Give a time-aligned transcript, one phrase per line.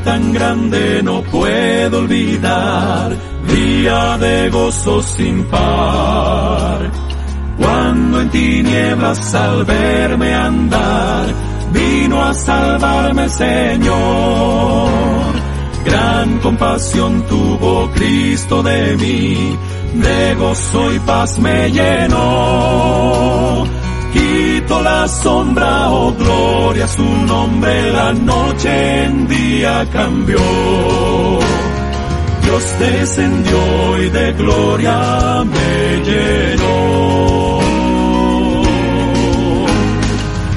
[0.00, 3.16] tan grande no puedo olvidar,
[3.46, 6.90] día de gozo sin par.
[7.58, 11.26] Cuando en tinieblas al verme andar,
[11.72, 13.92] vino a salvarme Señor.
[15.84, 19.56] Gran compasión tuvo Cristo de mí,
[19.94, 23.31] de gozo y paz me llenó.
[24.12, 30.38] Quito la sombra, oh gloria, su nombre la noche en día cambió.
[32.42, 37.58] Dios descendió y de gloria me llenó.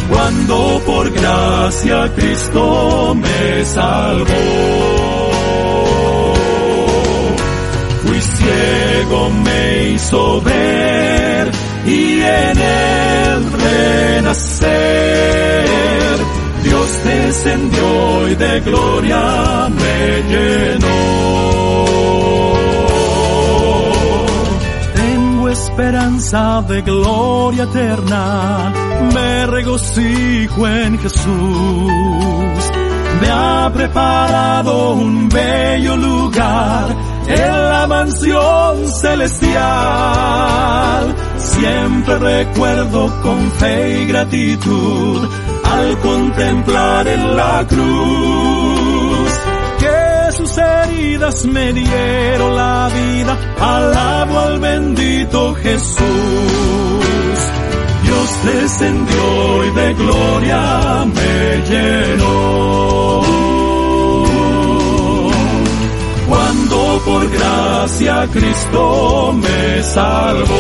[0.10, 4.86] Cuando por gracia Cristo me salvó.
[8.46, 11.15] ciego me hizo ver
[11.86, 14.76] y en él renacer.
[16.64, 21.86] Dios descendió y de gloria me llenó.
[24.96, 28.74] Tengo esperanza de gloria eterna,
[29.14, 32.72] me regocijo en Jesús.
[33.22, 36.96] Me ha preparado un bello lugar
[37.28, 40.36] en la mansión celestial.
[41.60, 45.30] Siempre recuerdo con fe y gratitud
[45.64, 49.30] al contemplar en la cruz
[49.80, 53.38] que sus heridas me dieron la vida.
[53.60, 55.96] Alabo al bendito Jesús.
[58.04, 63.55] Dios descendió y de gloria me llenó.
[67.06, 70.56] Por gracia Cristo me salvó.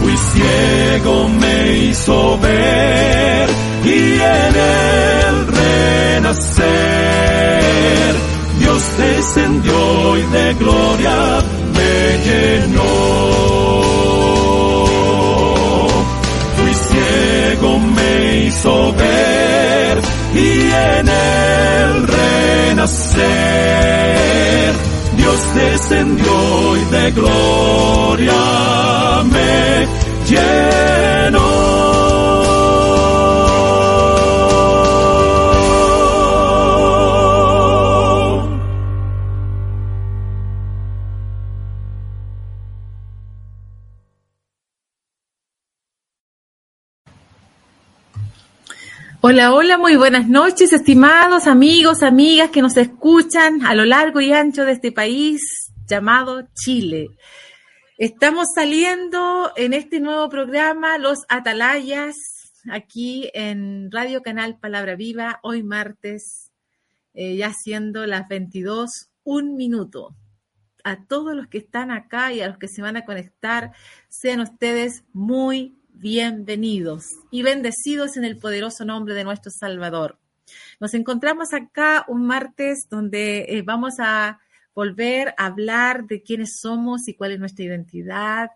[0.00, 3.48] Fui ciego, me hizo ver
[3.84, 5.46] y en él
[6.16, 6.62] renacer.
[8.58, 11.42] Dios descendió y de gloria
[11.76, 11.94] me
[12.26, 12.92] llenó.
[16.56, 18.10] Fui ciego, me
[18.46, 19.41] hizo ver
[20.34, 23.22] y en él renacer.
[25.16, 28.32] Dios descendió y de gloria
[49.32, 54.30] Hola, hola, muy buenas noches, estimados amigos, amigas que nos escuchan a lo largo y
[54.30, 55.40] ancho de este país
[55.88, 57.08] llamado Chile.
[57.96, 62.14] Estamos saliendo en este nuevo programa, Los Atalayas,
[62.70, 66.50] aquí en Radio Canal Palabra Viva, hoy martes,
[67.14, 70.14] eh, ya siendo las 22, un minuto.
[70.84, 73.72] A todos los que están acá y a los que se van a conectar,
[74.10, 80.18] sean ustedes muy bienvenidos y bendecidos en el poderoso nombre de nuestro Salvador.
[80.80, 84.40] Nos encontramos acá un martes donde eh, vamos a
[84.74, 88.50] volver a hablar de quiénes somos y cuál es nuestra identidad,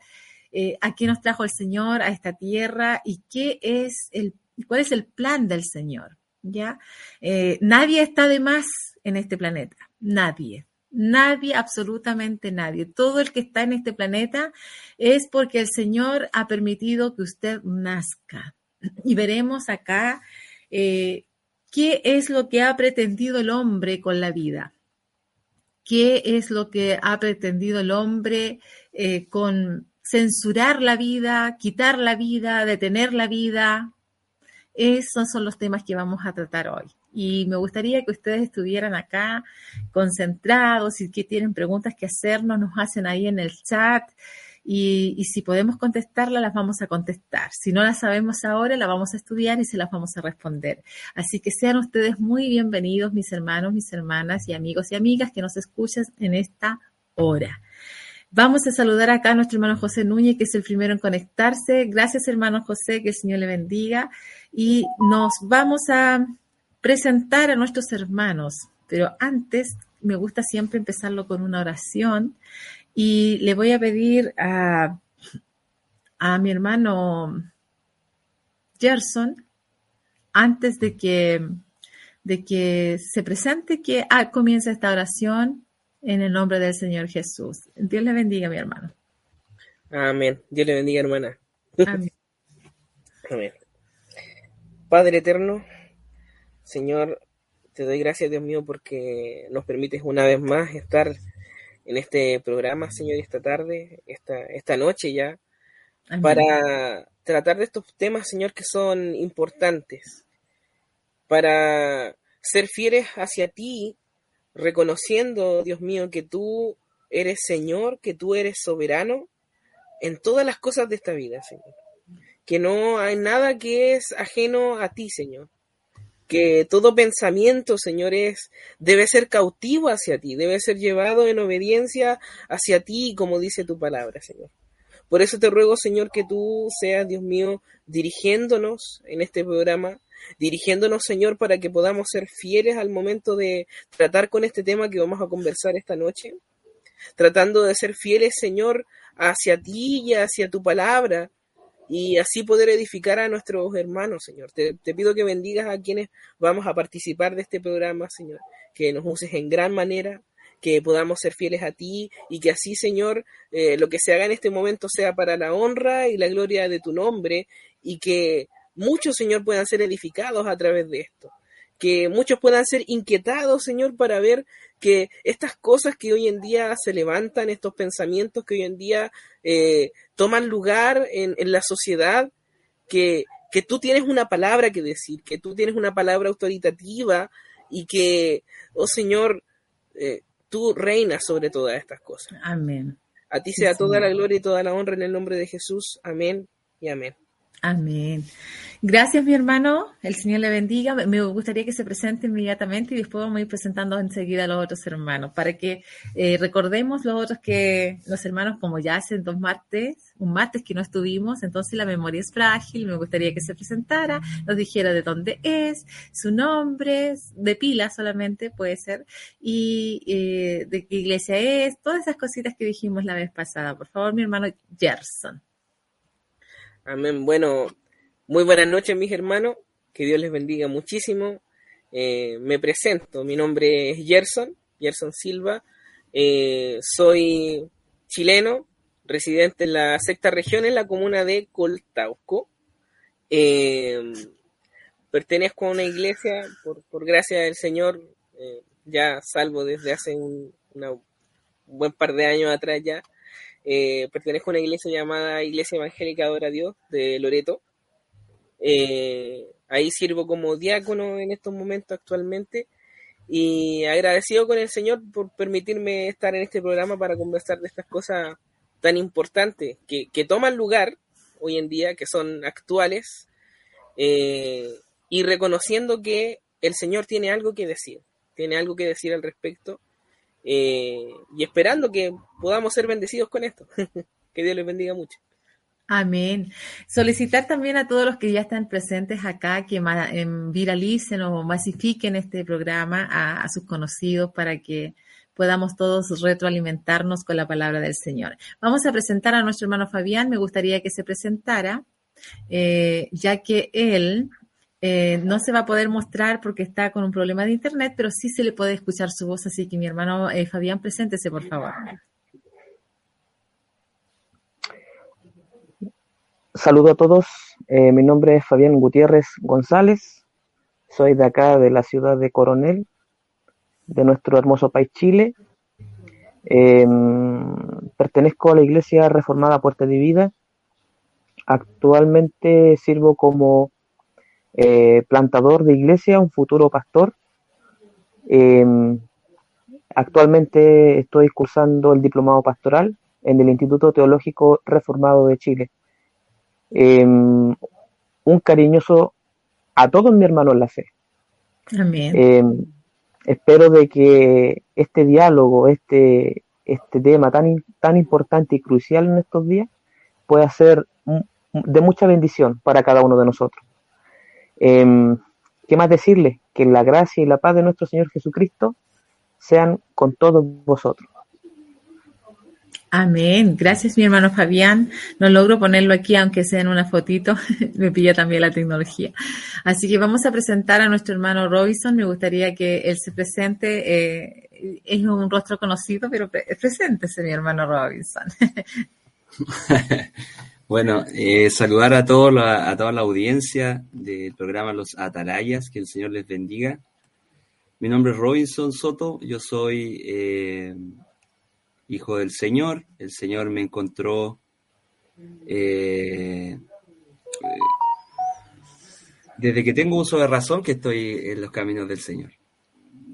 [0.51, 4.35] eh, a qué nos trajo el Señor a esta tierra y qué es el,
[4.67, 6.19] cuál es el plan del Señor.
[6.43, 6.81] ¿ya?
[7.21, 8.65] Eh, nadie está de más
[9.05, 10.67] en este planeta, nadie.
[10.91, 12.87] Nadie, absolutamente nadie.
[12.87, 14.53] Todo el que está en este planeta
[14.99, 18.55] es porque el Señor ha permitido que usted nazca.
[19.05, 20.23] Y veremos acá
[20.71, 21.25] eh,
[21.71, 24.75] qué es lo que ha pretendido el hombre con la vida.
[25.85, 28.61] ¿Qué es lo que ha pretendido el hombre
[28.93, 33.93] eh, con censurar la vida, quitar la vida, detener la vida?
[34.75, 38.94] Esos son los temas que vamos a tratar hoy y me gustaría que ustedes estuvieran
[38.94, 39.43] acá
[39.91, 44.02] concentrados y que tienen preguntas que hacernos, nos hacen ahí en el chat.
[44.62, 47.49] Y, si podemos contestarlas, las vamos a contestar.
[47.52, 50.82] Si no las sabemos ahora, las vamos a estudiar y se las vamos a responder.
[51.14, 55.41] Así que sean ustedes muy bienvenidos, mis hermanos, mis hermanas y amigos y amigas que
[55.41, 56.81] nos escuchan en esta
[57.14, 57.62] hora.
[58.31, 61.87] Vamos a saludar acá a nuestro hermano José Núñez, que es el primero en conectarse.
[61.87, 64.11] Gracias, hermano José, que el Señor le bendiga.
[64.52, 66.26] Y nos vamos a
[66.81, 72.37] presentar a nuestros hermanos, pero antes me gusta siempre empezarlo con una oración
[72.94, 74.99] y le voy a pedir a,
[76.19, 77.43] a mi hermano
[78.78, 79.44] Gerson,
[80.32, 81.49] antes de que,
[82.25, 85.67] de que se presente, que ah, comience esta oración
[86.02, 87.69] en el nombre del Señor Jesús.
[87.75, 88.93] Dios le bendiga, mi hermano.
[89.90, 90.43] Amén.
[90.50, 91.38] Dios le bendiga, hermana.
[91.87, 92.12] Amén.
[93.31, 93.52] Amén.
[94.88, 95.64] Padre eterno,
[96.67, 97.23] Señor,
[97.75, 101.15] te doy gracias, Dios mío, porque nos permites una vez más estar
[101.85, 105.39] en este programa, Señor, esta tarde, esta, esta noche ya,
[106.21, 110.25] para tratar de estos temas, Señor, que son importantes,
[111.29, 113.97] para ser fieles hacia ti,
[114.53, 116.77] reconociendo, Dios mío, que tú
[117.11, 119.29] eres Señor, que tú eres soberano
[120.01, 121.75] en todas las cosas de esta vida, Señor.
[122.45, 125.49] Que no hay nada que es ajeno a ti, Señor
[126.26, 128.12] que todo pensamiento, Señor,
[128.78, 132.19] debe ser cautivo hacia ti, debe ser llevado en obediencia
[132.49, 134.50] hacia ti, como dice tu palabra, Señor.
[135.08, 140.00] Por eso te ruego, Señor, que tú seas, Dios mío, dirigiéndonos en este programa,
[140.38, 144.99] dirigiéndonos, Señor, para que podamos ser fieles al momento de tratar con este tema que
[144.99, 146.34] vamos a conversar esta noche,
[147.14, 148.84] tratando de ser fieles, Señor,
[149.17, 151.31] hacia ti y hacia tu palabra,
[151.88, 154.50] y así poder edificar a nuestros hermanos, Señor.
[154.53, 158.41] Te, pido que bendigas a quienes vamos a participar de este programa, Señor,
[158.75, 160.23] que nos uses en gran manera,
[160.61, 164.25] que podamos ser fieles a ti y que así, Señor, eh, lo que se haga
[164.25, 167.47] en este momento sea para la honra y la gloria de tu nombre
[167.83, 171.31] y que muchos, Señor, puedan ser edificados a través de esto.
[171.78, 174.46] Que muchos puedan ser inquietados, Señor, para ver
[174.81, 179.12] que estas cosas que hoy en día se levantan, estos pensamientos que hoy en día
[179.43, 182.31] eh, toman lugar en, la sociedad,
[182.88, 187.31] que, que, tú tienes una palabra que decir, que tú tienes una palabra autoritativa
[187.70, 188.44] y que,
[188.75, 189.43] oh Señor,
[189.94, 192.38] eh, tú reinas sobre todas estas cosas.
[192.43, 192.99] Amén.
[193.31, 195.99] A ti sea toda la gloria y toda la honra en el nombre de Jesús.
[196.02, 196.49] Amén
[196.81, 197.17] y amén.
[197.62, 198.25] Amén.
[198.82, 199.87] Gracias, mi hermano.
[200.03, 200.94] El Señor le bendiga.
[200.94, 204.62] Me gustaría que se presente inmediatamente y después vamos a ir presentando enseguida a los
[204.62, 205.82] otros hermanos para que
[206.14, 210.75] eh, recordemos los otros que los hermanos, como ya hacen dos martes, un martes que
[210.75, 212.87] no estuvimos, entonces la memoria es frágil.
[212.87, 218.50] Me gustaría que se presentara, nos dijera de dónde es, su nombre, de pila solamente
[218.50, 219.06] puede ser,
[219.41, 223.76] y eh, de qué iglesia es, todas esas cositas que dijimos la vez pasada.
[223.76, 224.47] Por favor, mi hermano
[224.79, 225.43] Gerson.
[226.88, 227.27] Amén.
[227.27, 227.67] Bueno,
[228.29, 229.56] muy buenas noches, mis hermanos.
[229.93, 231.43] Que Dios les bendiga muchísimo.
[231.91, 233.25] Eh, me presento.
[233.25, 235.65] Mi nombre es Gerson, Gerson Silva.
[236.12, 237.69] Eh, soy
[238.06, 238.69] chileno,
[239.05, 242.49] residente en la sexta región, en la comuna de Coltauco.
[243.31, 244.12] Eh,
[245.11, 248.00] pertenezco a una iglesia, por, gracia del Señor,
[248.85, 250.55] ya salvo desde hace un
[251.67, 253.03] buen par de años atrás ya.
[253.69, 257.61] Eh, pertenezco a una iglesia llamada Iglesia Evangélica Adora a Dios de Loreto.
[258.61, 262.69] Eh, ahí sirvo como diácono en estos momentos actualmente
[263.29, 267.87] y agradecido con el Señor por permitirme estar en este programa para conversar de estas
[267.87, 268.37] cosas
[268.81, 270.97] tan importantes que, toman lugar
[271.41, 273.27] hoy en día, que son actuales,
[273.97, 274.71] eh,
[275.09, 278.01] y reconociendo que el Señor tiene algo que decir,
[278.37, 279.81] tiene algo que decir al respecto
[280.48, 283.66] eh, y esperando que podamos ser bendecidos con esto.
[284.32, 285.19] que Dios les bendiga mucho.
[285.88, 286.52] Amén.
[286.88, 292.16] Solicitar también a todos los que ya están presentes acá que em, viralicen o masifiquen
[292.16, 294.94] este programa a, sus conocidos para que
[295.34, 298.36] podamos todos retroalimentarnos con la palabra del Señor.
[298.60, 300.29] Vamos a presentar a nuestro hermano Fabián.
[300.29, 301.84] Me gustaría que se presentara,
[302.48, 304.31] eh, ya que él
[304.81, 308.11] eh, no se va a poder mostrar porque está con un problema de internet, pero
[308.11, 311.45] sí se le puede escuchar su voz, así que mi hermano eh, Fabián, preséntese, por
[311.45, 311.73] favor.
[316.55, 317.27] Saludo a todos,
[317.69, 320.25] eh, mi nombre es Fabián Gutiérrez González,
[320.89, 322.87] soy de acá, de la ciudad de Coronel,
[323.87, 325.35] de nuestro hermoso país Chile.
[326.45, 327.56] Em,
[327.97, 330.31] pertenezco a la Iglesia Reformada Puerta de Vida.
[331.45, 333.73] Actualmente sirvo como
[334.56, 337.15] eh, plantador de iglesia, un futuro pastor.
[338.27, 338.98] Em,
[339.94, 345.70] actualmente estoy cursando el diplomado pastoral en el Instituto Teológico Reformado de Chile.
[346.70, 347.55] Em,
[348.25, 349.13] un cariñoso
[349.75, 350.86] a todos mis hermanos en la fe.
[352.15, 352.65] Em,
[353.27, 359.46] espero de que este diálogo, este, este tema tan, tan importante y crucial en estos
[359.46, 359.69] días,
[360.27, 360.86] pueda ser
[361.53, 363.66] de mucha bendición para cada uno de nosotros.
[364.56, 365.19] Em,
[365.69, 366.41] ¿Qué más decirle?
[366.55, 368.77] Que la gracia y la paz de nuestro Señor Jesucristo
[369.39, 371.08] sean con todos vosotros.
[372.91, 373.56] Amén.
[373.58, 374.91] Gracias, mi hermano Fabián.
[375.19, 377.34] No logro ponerlo aquí, aunque sea en una fotito.
[377.75, 379.13] Me pilla también la tecnología.
[379.65, 381.96] Así que vamos a presentar a nuestro hermano Robinson.
[381.96, 384.22] Me gustaría que él se presente.
[384.22, 388.22] Eh, es un rostro conocido, pero preséntese, mi hermano Robinson.
[390.69, 395.87] Bueno, eh, saludar a, todos a toda la audiencia del programa Los Atalayas, que el
[395.87, 396.81] Señor les bendiga.
[397.79, 400.75] Mi nombre es Robinson Soto, yo soy eh,
[401.87, 402.85] hijo del Señor.
[402.99, 404.41] El Señor me encontró
[405.46, 406.58] eh,
[409.39, 412.32] desde que tengo uso de razón que estoy en los caminos del Señor.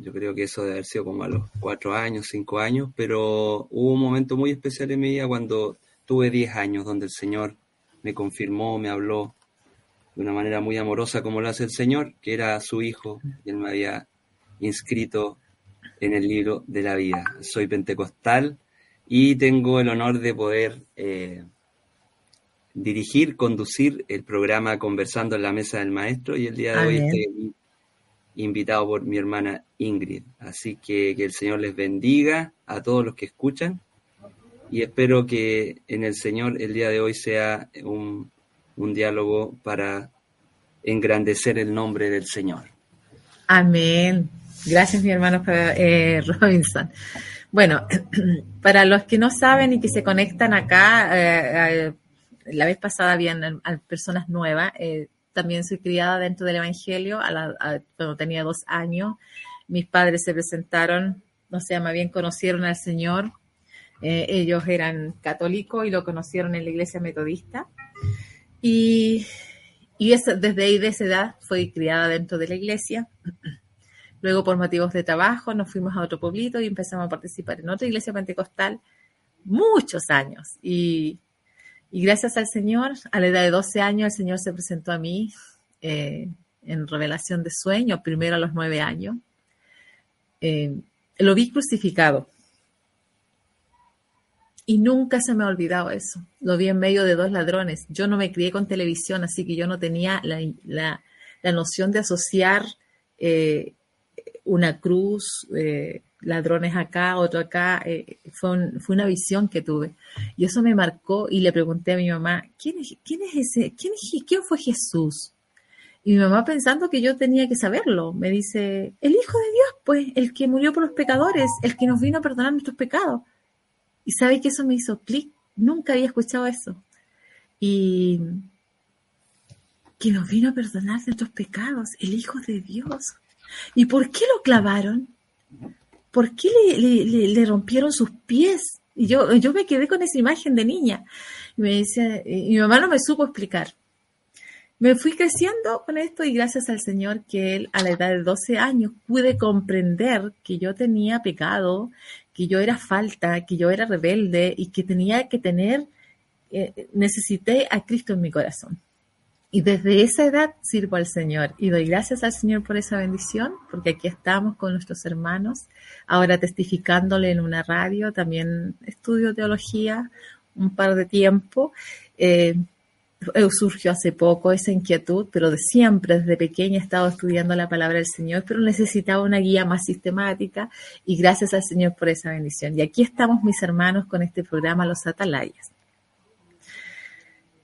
[0.00, 3.68] Yo creo que eso debe haber sido como a los cuatro años, cinco años, pero
[3.70, 7.56] hubo un momento muy especial en mi vida cuando tuve 10 años donde el Señor
[8.02, 9.34] me confirmó, me habló
[10.14, 13.50] de una manera muy amorosa como lo hace el Señor, que era su hijo y
[13.50, 14.08] él me había
[14.60, 15.38] inscrito
[16.00, 17.24] en el libro de la vida.
[17.40, 18.58] Soy pentecostal
[19.06, 21.44] y tengo el honor de poder eh,
[22.74, 26.96] dirigir, conducir el programa Conversando en la Mesa del Maestro y el día de hoy
[26.96, 27.54] estoy
[28.36, 30.24] invitado por mi hermana Ingrid.
[30.38, 33.80] Así que que el Señor les bendiga a todos los que escuchan
[34.72, 38.32] y espero que en el Señor el día de hoy sea un,
[38.74, 40.10] diálogo para
[40.82, 42.70] engrandecer el nombre del Señor.
[43.46, 44.30] Amén.
[44.64, 46.90] Gracias, mi hermano eh, Robinson.
[47.50, 47.86] Bueno,
[48.62, 51.92] para los que no saben y que se conectan acá, eh, eh,
[52.46, 54.72] la vez pasada habían personas nuevas.
[55.34, 57.20] también soy criada dentro del Evangelio
[57.96, 59.16] cuando tenía dos años.
[59.68, 63.32] Mis padres se presentaron, no sé, más bien conocieron al Señor
[64.02, 67.68] eh, ellos eran católicos y lo conocieron en la iglesia metodista.
[68.60, 69.26] Y,
[69.98, 73.08] desde ahí, de esa edad, fui criada dentro de la iglesia.
[74.20, 77.70] Luego, por motivos de trabajo, nos fuimos a otro pueblito y empezamos a participar en
[77.70, 78.80] otra iglesia pentecostal
[79.44, 80.58] muchos años.
[80.60, 81.18] Y,
[81.92, 85.32] gracias al Señor, a la edad de 12 años, el Señor se presentó a mí
[85.80, 86.28] eh,
[86.62, 89.16] en revelación de sueño, primero a los 9 años.
[90.40, 90.74] Eh,
[91.18, 92.31] lo vi crucificado
[94.64, 96.20] y nunca se me ha olvidado eso.
[96.40, 97.86] Lo vi en medio de dos ladrones.
[97.88, 101.00] Yo no me crié con televisión, así que yo no tenía la,
[101.52, 102.64] noción de asociar
[103.18, 103.74] eh,
[104.44, 107.82] una cruz, eh, ladrones acá, otro acá.
[107.84, 109.94] Eh, fue, fue, una visión que tuve.
[110.36, 113.74] Y eso me marcó y le pregunté a mi mamá, ¿quién es, quién es ese?
[113.76, 113.94] ¿Quién,
[114.26, 115.32] ¿Quién fue Jesús?
[116.04, 119.74] Y mi mamá pensando que yo tenía que saberlo, me dice, el Hijo de Dios,
[119.84, 123.22] pues, el que murió por los pecadores, el que nos vino a perdonar nuestros pecados.
[124.04, 125.32] Y sabe que eso me hizo clic.
[125.56, 126.82] Nunca había escuchado eso.
[127.60, 128.20] Y
[129.98, 133.14] que nos vino a perdonar nuestros pecados, el Hijo de Dios.
[133.74, 135.08] ¿Y por qué lo clavaron?
[136.10, 138.80] ¿Por qué le, rompieron sus pies?
[138.94, 141.04] Y yo, yo me quedé con esa imagen de niña.
[141.56, 143.74] Y me dice, y mi mamá no me supo explicar.
[144.82, 148.24] Me fui creciendo con esto y gracias al Señor que Él a la edad de
[148.24, 151.92] 12 años pude comprender que yo tenía pecado,
[152.34, 155.86] que yo era falta, que yo era rebelde y que tenía que tener,
[156.50, 158.78] eh, necesité a Cristo en mi corazón.
[159.54, 163.52] Y desde esa edad sirvo al Señor y doy gracias al Señor por esa bendición,
[163.70, 165.66] porque aquí estamos con nuestros hermanos,
[166.06, 170.10] ahora testificándole en una radio, también estudio teología
[170.54, 171.72] un par de tiempo.
[172.16, 172.54] Eh,
[173.50, 177.96] surgió hace poco esa inquietud, pero de siempre, desde pequeña, he estado estudiando la palabra
[177.96, 180.70] del Señor, pero necesitaba una guía más sistemática
[181.04, 182.78] y gracias al Señor por esa bendición.
[182.78, 185.70] Y aquí estamos, mis hermanos, con este programa Los Atalayas.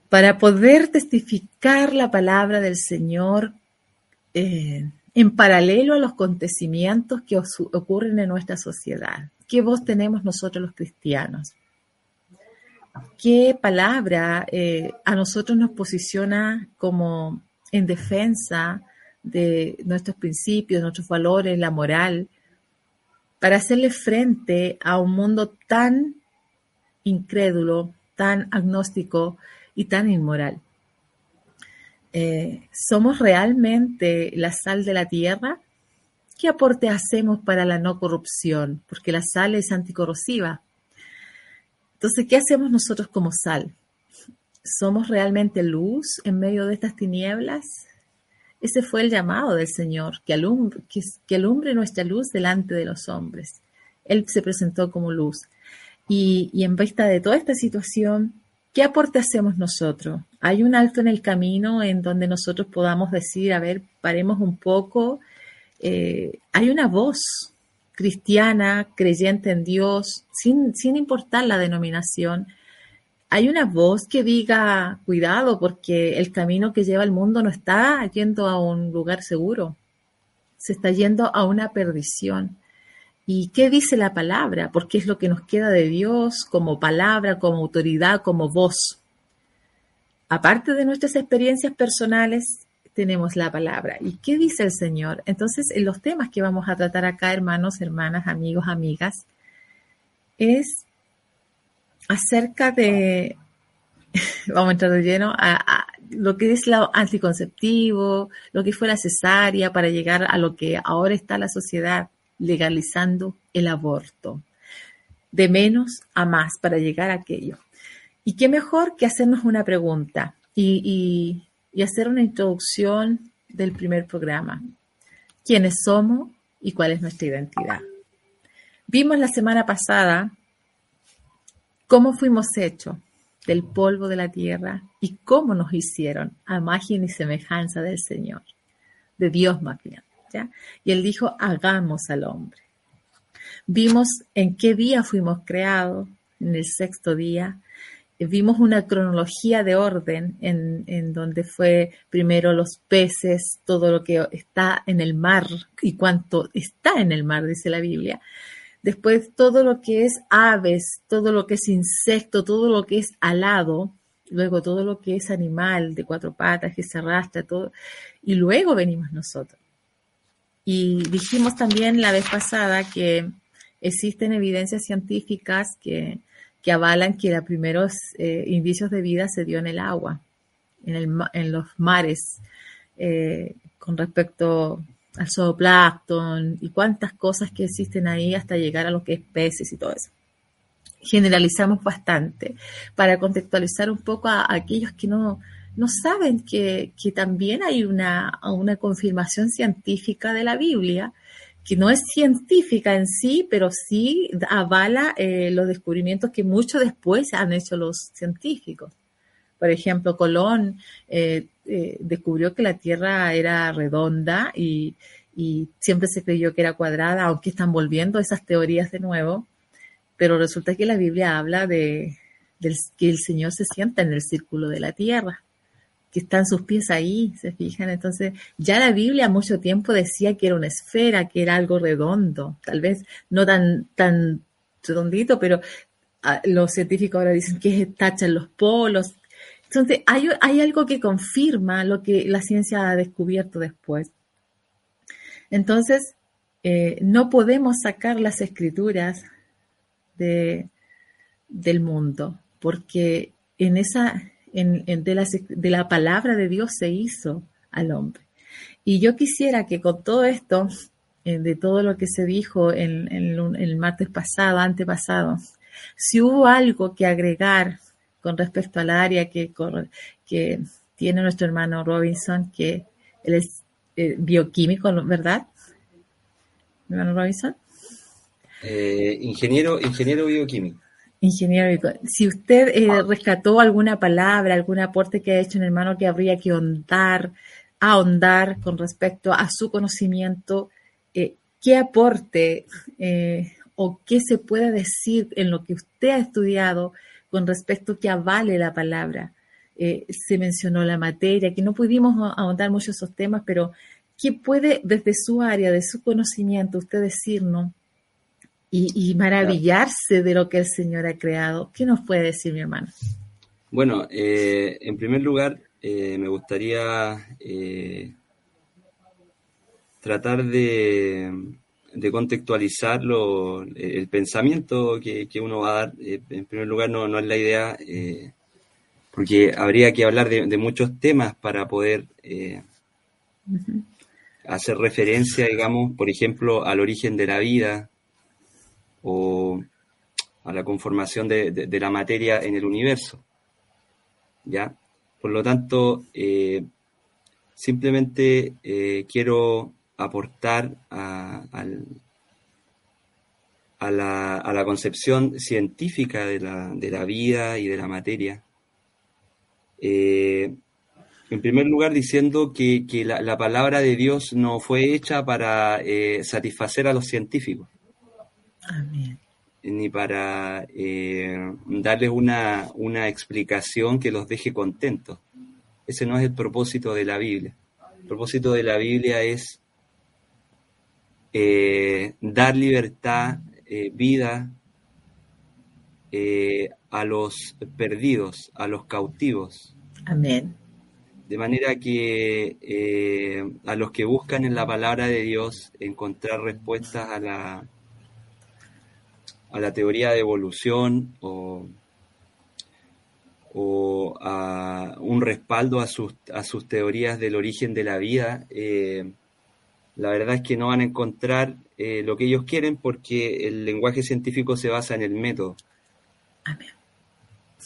[0.09, 3.53] Para poder testificar la palabra del Señor
[4.33, 9.29] eh, en paralelo a los acontecimientos que ocurren en nuestra sociedad.
[9.47, 11.53] ¿Qué voz tenemos nosotros los cristianos?
[13.17, 17.41] Qué palabra eh, a nosotros nos posiciona como
[17.71, 18.81] en defensa
[19.23, 22.29] de nuestros principios, nuestros valores, la moral,
[23.39, 26.15] para hacerle frente a un mundo tan
[27.03, 29.37] incrédulo, tan agnóstico
[29.75, 30.59] y tan inmoral.
[32.11, 35.59] Eh, ¿Somos realmente la sal de la tierra?
[36.37, 38.81] ¿Qué aporte hacemos para la no corrupción?
[38.87, 40.61] Porque la sal es anticorrosiva.
[41.99, 43.73] Entonces, ¿qué hacemos nosotros como sal?
[44.63, 47.65] ¿Somos realmente luz en medio de estas tinieblas?
[48.61, 53.61] Ese fue el llamado del Señor, que alumbre, nuestra luz delante de los hombres.
[54.05, 55.41] Él se presentó como luz.
[56.07, 58.33] Y, y, en vista de toda esta situación,
[58.71, 60.21] ¿qué aporte hacemos nosotros?
[60.39, 64.55] ¿Hay un alto en el camino en donde nosotros podamos decir, a ver, paremos un
[64.55, 65.19] poco?
[65.79, 67.19] Eh, hay una voz
[67.99, 72.47] cristiana, creyente en Dios, sin, sin importar la denominación,
[73.29, 78.09] hay una voz que diga, cuidado, porque el camino que lleva el mundo no está
[78.09, 79.75] yendo a un lugar seguro,
[80.57, 82.55] se está yendo a una perdición.
[83.25, 84.71] ¿Y qué dice la palabra?
[84.71, 89.01] Porque es lo que nos queda de Dios como palabra, como autoridad, como voz.
[90.29, 92.65] aparte de nuestras experiencias personales,
[92.99, 93.95] tenemos la palabra.
[94.01, 95.23] ¿Y qué dice el Señor?
[95.25, 99.25] Entonces, en los temas que vamos a tratar acá, hermanos, hermanas, amigos, amigas,
[100.37, 100.83] es
[102.09, 103.37] acerca de,
[104.47, 108.97] vamos a entrar de lleno, a, lo que es lo anticonceptivo, lo que fue la
[108.97, 114.43] cesárea para llegar a lo que ahora está la sociedad legalizando el aborto.
[115.31, 117.59] De menos a más para llegar a aquello.
[118.25, 121.48] Y qué mejor que hacernos una pregunta y, y
[121.81, 124.61] hacer una introducción del primer programa.
[125.45, 126.29] ¿Quiénes somos
[126.61, 127.79] y cuál es nuestra identidad?
[128.87, 130.31] Vimos la semana pasada
[131.87, 132.97] cómo fuimos hechos
[133.45, 138.43] del polvo de la tierra y cómo nos hicieron a imagen y semejanza del Señor,
[139.17, 140.03] de Dios más bien.
[140.33, 140.49] ¿ya?
[140.83, 142.61] Y él dijo, hagamos al hombre.
[143.65, 146.07] Vimos en qué día fuimos creados,
[146.39, 147.59] en el sexto día.
[148.19, 154.27] Vimos una cronología de orden en, en donde fue primero los peces, todo lo que
[154.31, 155.47] está en el mar
[155.81, 158.19] y cuánto está en el mar, dice la Biblia.
[158.81, 163.11] Después todo lo que es aves, todo lo que es insecto, todo lo que es
[163.19, 163.93] alado,
[164.29, 167.71] luego todo lo que es animal de cuatro patas que se arrastra, todo,
[168.21, 169.59] y luego venimos nosotros.
[170.63, 173.29] Y dijimos también la vez pasada que
[173.81, 176.19] existen evidencias científicas que,
[176.61, 180.19] que avalan que los primeros eh, indicios de vida se dio en el agua,
[180.85, 182.41] en, el, en los mares,
[182.97, 184.83] eh, con respecto
[185.17, 189.71] al zooplancton y cuántas cosas que existen ahí hasta llegar a lo que es peces
[189.71, 190.09] y todo eso.
[191.01, 192.55] Generalizamos bastante
[192.95, 195.39] para contextualizar un poco a, aquellos que no,
[195.77, 201.13] no saben que, que, también hay una, una confirmación científica de la Biblia,
[201.69, 207.31] que no es científica en sí, pero sí avala eh, los descubrimientos que mucho después
[207.35, 208.91] han hecho los científicos.
[209.59, 214.95] Por ejemplo, Colón eh, eh, descubrió que la Tierra era redonda y,
[215.79, 219.47] siempre se creyó que era cuadrada, aunque están volviendo esas teorías de nuevo,
[220.17, 222.17] pero resulta que la Biblia habla de,
[222.97, 225.43] que el Señor se sienta en el círculo de la Tierra
[226.11, 227.89] que están sus pies ahí, se fijan.
[227.89, 232.57] Entonces, ya la Biblia mucho tiempo decía que era una esfera, que era algo redondo,
[232.65, 234.41] tal vez no tan, tan
[234.83, 235.61] redondito, pero
[236.23, 239.15] ah, los científicos ahora dicen que tachan los polos,
[239.69, 244.11] entonces, hay, algo que confirma lo que la ciencia ha descubierto después.
[245.51, 246.15] Entonces,
[246.63, 249.23] eh, no podemos sacar las escrituras
[250.17, 250.69] de,
[251.49, 257.91] del mundo, porque en esa, de, la, de, la, palabra de Dios se hizo al
[257.91, 258.23] hombre.
[258.83, 260.67] Y yo quisiera que con todo esto,
[261.25, 265.37] eh, de todo lo que se dijo en, en, el martes pasado, antepasado,
[265.95, 267.79] si hubo algo que agregar
[268.21, 269.51] con respecto al área que,
[270.25, 270.59] que
[270.95, 272.85] tiene nuestro hermano Robinson, que
[273.23, 273.63] él es
[273.95, 275.47] eh, bioquímico, ¿verdad?
[276.89, 277.55] Hermano Robinson.
[278.63, 280.81] Eh, ingeniero, ingeniero bioquímico.
[281.21, 286.07] Ingeniero Si usted eh, rescató alguna palabra, algún aporte que ha hecho un hermano que
[286.07, 287.31] habría que ahondar,
[287.79, 290.69] ahondar con respecto a su conocimiento,
[291.13, 292.65] ¿qué aporte
[293.75, 296.93] o qué se puede decir en lo que usted ha estudiado
[297.29, 299.33] con respecto que avale la palabra.
[299.77, 303.71] Eh, se mencionó la materia, que no pudimos ahondar mucho esos temas, pero
[304.17, 307.71] ¿qué puede desde su área, de su conocimiento, usted decirnos
[308.71, 311.71] y, maravillarse de lo que el Señor ha creado?
[311.73, 312.87] ¿Qué nos puede decir, mi hermano?
[313.71, 317.25] Bueno, eh, en primer lugar, eh, me gustaría
[320.01, 321.31] tratar de,
[321.93, 323.01] de contextualizar
[323.75, 325.93] el pensamiento que, uno va a dar.
[325.99, 328.31] Eh, en primer lugar, no, no es la idea, eh,
[329.11, 332.61] porque habría que hablar de, muchos temas para poder eh,
[334.45, 337.89] hacer referencia, digamos, por ejemplo, al origen de la vida
[339.03, 339.61] o
[340.43, 343.23] a la conformación de, de la materia en el universo.
[344.45, 344.75] ¿Ya?
[345.21, 346.05] Por lo tanto,
[347.53, 348.55] simplemente
[349.07, 351.43] quiero aportar a,
[353.91, 358.43] la, concepción científica de la, vida y de la materia.
[359.81, 360.55] Eh,
[361.29, 366.87] en primer lugar, diciendo que, la, palabra de Dios no fue hecha para eh, satisfacer
[366.87, 367.67] a los científicos.
[369.63, 375.19] Ni para eh, darles una, una explicación que los deje contentos.
[375.85, 377.55] Ese no es el propósito de la Biblia.
[377.99, 379.59] El propósito de la Biblia es
[381.31, 384.51] eh, dar libertad, eh, vida
[386.11, 389.75] eh, a los perdidos, a los cautivos.
[390.05, 390.55] Amén.
[391.27, 397.19] De manera que a los que buscan en la palabra de Dios encontrar respuestas a
[397.19, 397.67] la,
[399.51, 401.67] a la teoría de evolución o,
[404.21, 409.11] a un respaldo a sus, a sus teorías del origen de la vida, eh,
[409.95, 413.65] la verdad es que no van a encontrar eh, lo que ellos quieren porque el
[413.65, 415.57] lenguaje científico se basa en el método.
[416.45, 416.69] Amén.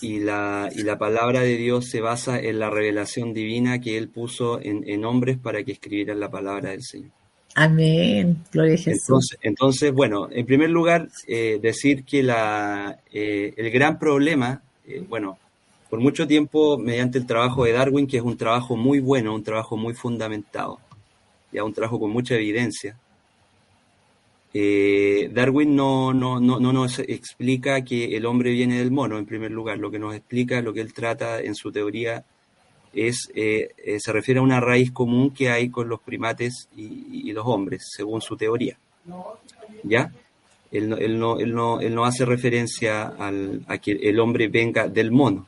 [0.01, 4.09] Y la, y la palabra de Dios se basa en la revelación divina que Él
[4.09, 7.11] puso en, hombres para que escribieran la palabra del Señor.
[7.55, 8.43] Amén.
[8.51, 9.37] Gloria a Jesús.
[9.41, 14.61] Entonces, bueno, en primer lugar, eh, decir que la, eh, el gran problema,
[15.07, 15.37] bueno,
[15.93, 19.43] por mucho tiempo, mediante el trabajo de Darwin, que es un trabajo muy bueno, un
[19.43, 20.79] trabajo muy fundamentado,
[21.51, 22.97] ya un trabajo con mucha evidencia.
[24.55, 29.27] Eh, Darwin no, no, no, no, nos explica que el hombre viene del mono, en
[29.27, 29.77] primer lugar.
[29.77, 32.25] Lo que nos explica, lo que él trata en su teoría,
[32.93, 37.31] es eh, eh, se refiere a una raíz común que hay con los primates y,
[37.31, 38.77] los hombres, según su teoría.
[39.83, 40.11] ¿Ya?
[40.71, 44.47] Él no, él no, él no, él no hace referencia al, a que el hombre
[44.47, 45.47] venga del mono.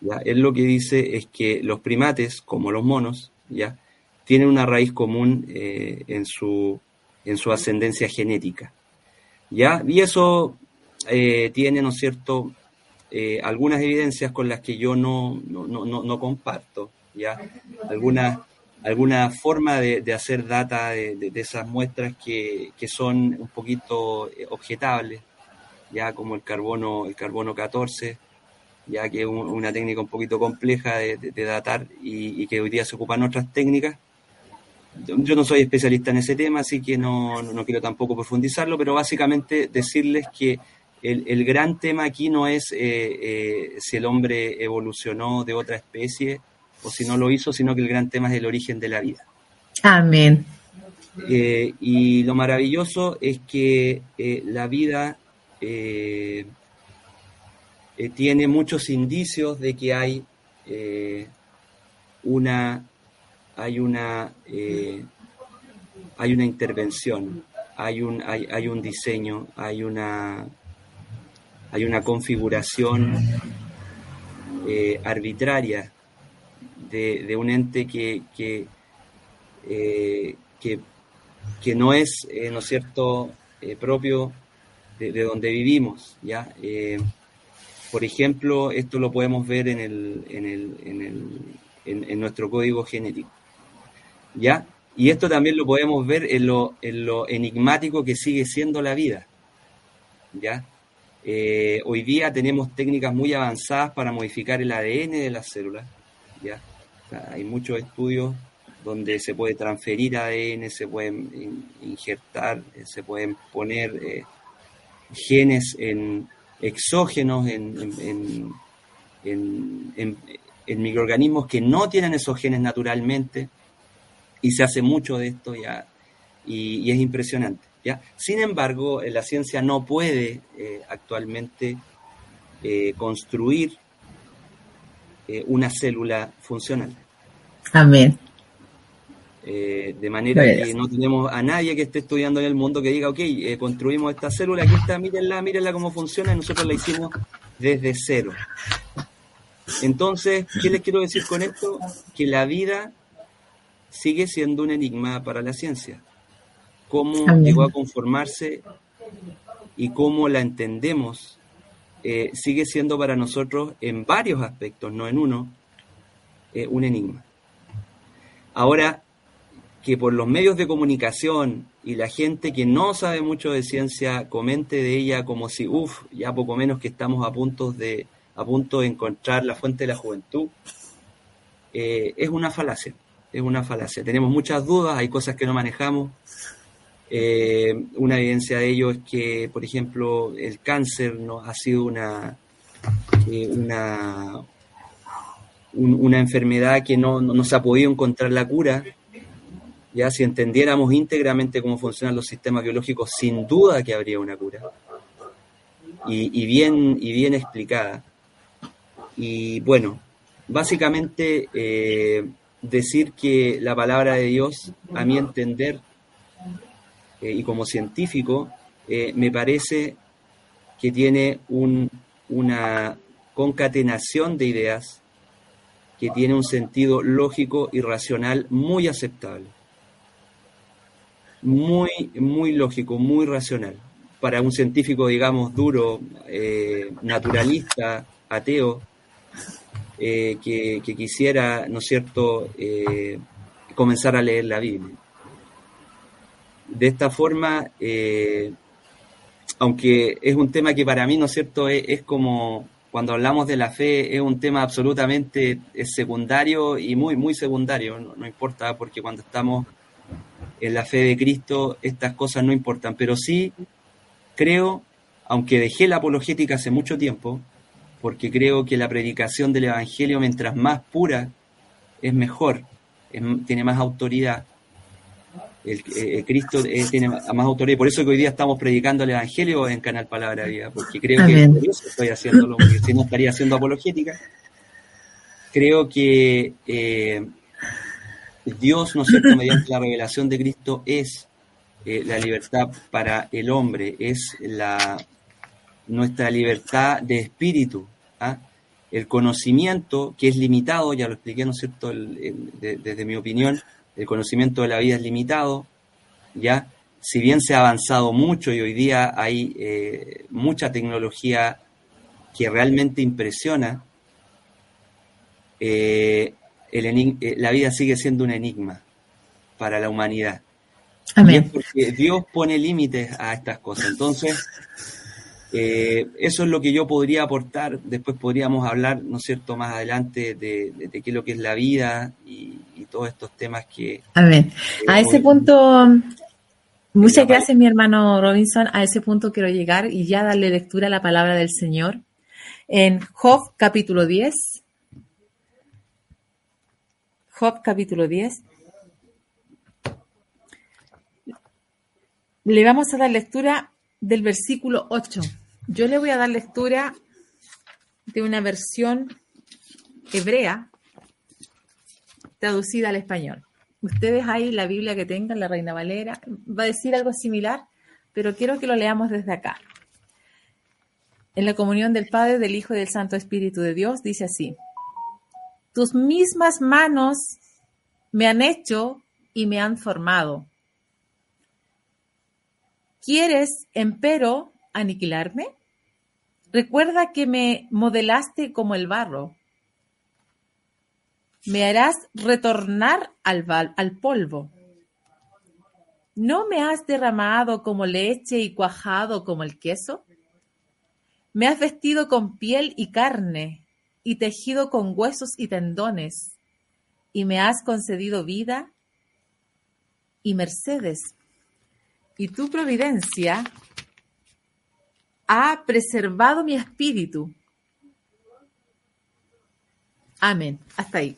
[0.00, 0.18] ¿ya?
[0.24, 3.78] Él lo que dice es que los primates, como los monos, ¿ya?
[4.24, 6.78] tienen una raíz común eh, en, su,
[7.24, 8.72] en su ascendencia genética.
[9.50, 9.82] ¿ya?
[9.86, 10.56] Y eso
[11.54, 12.52] tiene, ¿no es cierto?,
[13.10, 17.40] eh, algunas evidencias con las que yo no, no, comparto, ¿ya?
[17.88, 18.42] Alguna,
[18.82, 25.20] alguna forma de, hacer data de, esas muestras que, son un poquito objetables,
[25.90, 28.18] ya como el carbono, el carbono 14,
[28.86, 32.84] ya que es una técnica un poquito compleja de, datar y, y, que hoy día
[32.84, 33.96] se ocupan otras técnicas,
[35.06, 39.68] yo no soy especialista en ese tema, así que no, quiero tampoco profundizarlo, pero básicamente
[39.72, 40.58] decirles que
[41.02, 46.40] el, gran tema aquí no es eh, eh, si el hombre evolucionó de otra especie
[46.82, 49.00] o si no lo hizo, sino que el gran tema es el origen de la
[49.00, 49.24] vida.
[49.82, 50.44] Amén.
[51.28, 54.02] Eh, y lo maravilloso es que
[54.44, 55.18] la vida
[58.14, 60.24] tiene muchos indicios de que hay
[62.22, 62.84] una
[63.56, 64.32] hay una,
[66.16, 67.42] hay una intervención,
[67.76, 70.46] hay un, hay, hay, un diseño, hay una,
[71.70, 73.14] hay una configuración
[74.66, 75.92] eh, arbitraria
[76.90, 78.66] de, un ente que, que,
[79.68, 83.30] eh, que, no es, ¿no es cierto?,
[83.80, 84.32] propio
[84.98, 86.48] de, donde vivimos, ¿ya?
[87.90, 92.84] por ejemplo, esto lo podemos ver en, el, en, el, en, el, en nuestro código
[92.84, 93.30] genético.
[94.34, 94.66] ¿ya?
[94.96, 98.94] Y esto también lo podemos ver en lo, en lo enigmático que sigue siendo la
[98.94, 99.26] vida,
[100.32, 100.64] ¿ya?
[101.24, 105.86] Eh, hoy día tenemos técnicas muy avanzadas para modificar el ADN de las células,
[106.42, 106.60] ¿ya?
[107.30, 108.34] hay muchos estudios
[108.84, 114.24] donde se puede transferir ADN, se pueden injertar, eh, se pueden poner eh,
[115.12, 116.28] genes en
[116.60, 118.52] exógenos en,
[119.24, 120.16] en,
[120.66, 123.48] microorganismos que no tienen esos genes naturalmente,
[124.40, 125.86] y se hace mucho de esto ya
[126.46, 127.67] y, es impresionante.
[127.88, 128.00] ¿Ya?
[128.16, 131.76] Sin embargo, la ciencia no puede eh, actualmente
[132.62, 133.72] eh, construir
[135.26, 136.94] eh, una célula funcional.
[137.72, 138.18] Amén.
[139.44, 143.08] de manera que no tenemos a nadie que esté estudiando en el mundo que diga,
[143.08, 143.20] ok,
[143.58, 147.10] construimos esta célula, aquí está, mírenla, mírenla cómo funciona, y nosotros la hicimos
[147.58, 148.32] desde cero.
[149.82, 151.78] Entonces, ¿qué les quiero decir con esto?
[152.14, 152.92] Que la vida
[153.90, 156.02] sigue siendo un enigma para la ciencia.
[156.88, 158.62] Cómo llegó a conformarse
[159.76, 161.38] y cómo la entendemos
[162.02, 165.48] eh, sigue siendo para nosotros en varios aspectos, no en uno,
[166.54, 167.24] eh, un enigma.
[168.54, 169.02] Ahora,
[169.82, 174.28] que por los medios de comunicación y la gente que no sabe mucho de ciencia
[174.28, 178.44] comente de ella como si, uff, ya poco menos que estamos a punto de, a
[178.44, 180.48] punto de encontrar la fuente de la juventud,
[181.72, 182.94] eh, es una falacia
[183.32, 184.04] es una falacia.
[184.04, 186.10] Tenemos muchas dudas, hay cosas que no manejamos.
[187.10, 192.36] Eh, una evidencia de ello es que, por ejemplo, el cáncer no ha sido una,
[193.30, 194.42] eh, una,
[195.72, 198.84] una enfermedad que no, no, se ha podido encontrar la cura.
[199.94, 204.60] Ya si entendiéramos íntegramente cómo funcionan los sistemas biológicos, sin duda que habría una cura.
[206.06, 208.04] Y, bien, y bien explicada.
[209.16, 209.98] Y bueno,
[210.46, 212.24] básicamente eh,
[212.62, 215.80] decir que la palabra de Dios, a mi entender,
[217.20, 218.50] eh, y como científico,
[218.86, 219.96] eh, me parece
[220.80, 221.40] que tiene
[222.28, 222.96] una
[223.34, 225.02] concatenación de ideas
[225.98, 229.46] que tiene un sentido lógico y racional muy aceptable.
[231.42, 233.76] Muy, muy lógico, muy racional.
[234.20, 238.80] Para un científico, digamos, duro, eh, naturalista, ateo,
[239.98, 242.48] eh, que, quisiera, ¿no es cierto?,
[243.74, 244.96] comenzar a leer la Biblia.
[246.68, 247.70] De esta forma,
[249.58, 253.56] aunque es un tema que para mí, ¿no es cierto?, es como cuando hablamos de
[253.56, 259.22] la fe es un tema absolutamente secundario y muy, muy secundario, no, importa, porque cuando
[259.22, 259.66] estamos
[260.60, 263.52] en la fe de Cristo estas cosas no importan, pero sí
[264.34, 264.82] creo,
[265.26, 267.40] aunque dejé la apologética hace mucho tiempo,
[268.00, 271.28] porque creo que la predicación del Evangelio, mientras más pura,
[272.00, 272.62] es mejor,
[273.46, 274.44] tiene más autoridad,
[275.64, 277.78] el, eh, Cristo eh, tiene más autoridad.
[277.78, 281.26] Por eso que hoy día estamos predicando el Evangelio en Canal Palabra Vida, porque creo
[281.26, 284.18] que por eso estoy haciéndolo, porque si no estaría haciendo apologética.
[285.52, 287.26] Creo que eh,
[288.44, 291.26] Dios, ¿no es cierto?, mediante la revelación de Cristo es
[291.84, 294.98] la libertad para el hombre, es la
[295.86, 297.86] nuestra libertad de espíritu,
[298.20, 298.38] ¿ah?
[298.90, 303.60] el conocimiento que es limitado, ya lo expliqué, ¿no es cierto?, desde mi opinión,
[303.98, 305.66] el conocimiento de la vida es limitado,
[306.34, 306.68] ¿ya?
[307.00, 311.60] Si bien se ha avanzado mucho y hoy día hay eh, mucha tecnología
[312.36, 313.82] que realmente impresiona,
[315.58, 316.34] eh,
[316.70, 318.80] eh, la vida sigue siendo un enigma
[319.58, 320.42] para la humanidad.
[321.16, 321.50] Amén.
[321.52, 323.86] porque Dios pone límites a estas cosas.
[323.86, 324.46] Entonces,
[325.52, 327.80] eso es lo que yo podría aportar.
[327.80, 331.38] Después podríamos hablar, ¿no es cierto?, más adelante de, de qué es lo que es
[331.38, 332.58] la vida y,
[332.90, 334.02] todos estos temas que...
[334.14, 334.46] A ver,
[334.86, 335.86] a ese punto,
[336.94, 340.90] muchas gracias mi hermano Robinson, a ese punto quiero llegar y ya darle lectura a
[340.90, 342.00] la palabra del Señor.
[342.66, 344.32] En Job capítulo 10,
[347.28, 348.42] Job capítulo 10,
[352.44, 355.20] le vamos a dar lectura del versículo 8.
[355.66, 356.94] Yo le voy a dar lectura
[358.06, 359.08] de una versión
[360.12, 360.70] hebrea
[362.38, 363.44] traducida al español.
[363.80, 367.62] Ustedes ahí la Biblia que tengan, la Reina Valera, va a decir algo similar,
[368.12, 369.60] pero quiero que lo leamos desde acá.
[371.34, 374.56] En la comunión del Padre, del Hijo y del Santo Espíritu de Dios dice así,
[375.72, 377.16] tus mismas manos
[378.10, 379.00] me han hecho
[379.34, 380.46] y me han formado.
[383.08, 385.46] ¿Quieres, empero, aniquilarme?
[386.52, 389.34] Recuerda que me modelaste como el barro
[391.46, 394.50] me harás retornar al, polvo.
[396.14, 400.04] ¿No me has derramado como leche y cuajado como el queso?
[401.32, 403.64] Me has vestido con piel y carne,
[404.04, 406.36] y tejido con huesos y tendones,
[407.14, 408.70] y me has concedido vida
[410.22, 411.14] y mercedes.
[412.18, 413.44] Y tu providencia
[415.26, 417.32] ha preservado mi espíritu.
[420.20, 420.58] Amén.
[420.76, 421.16] Hasta ahí.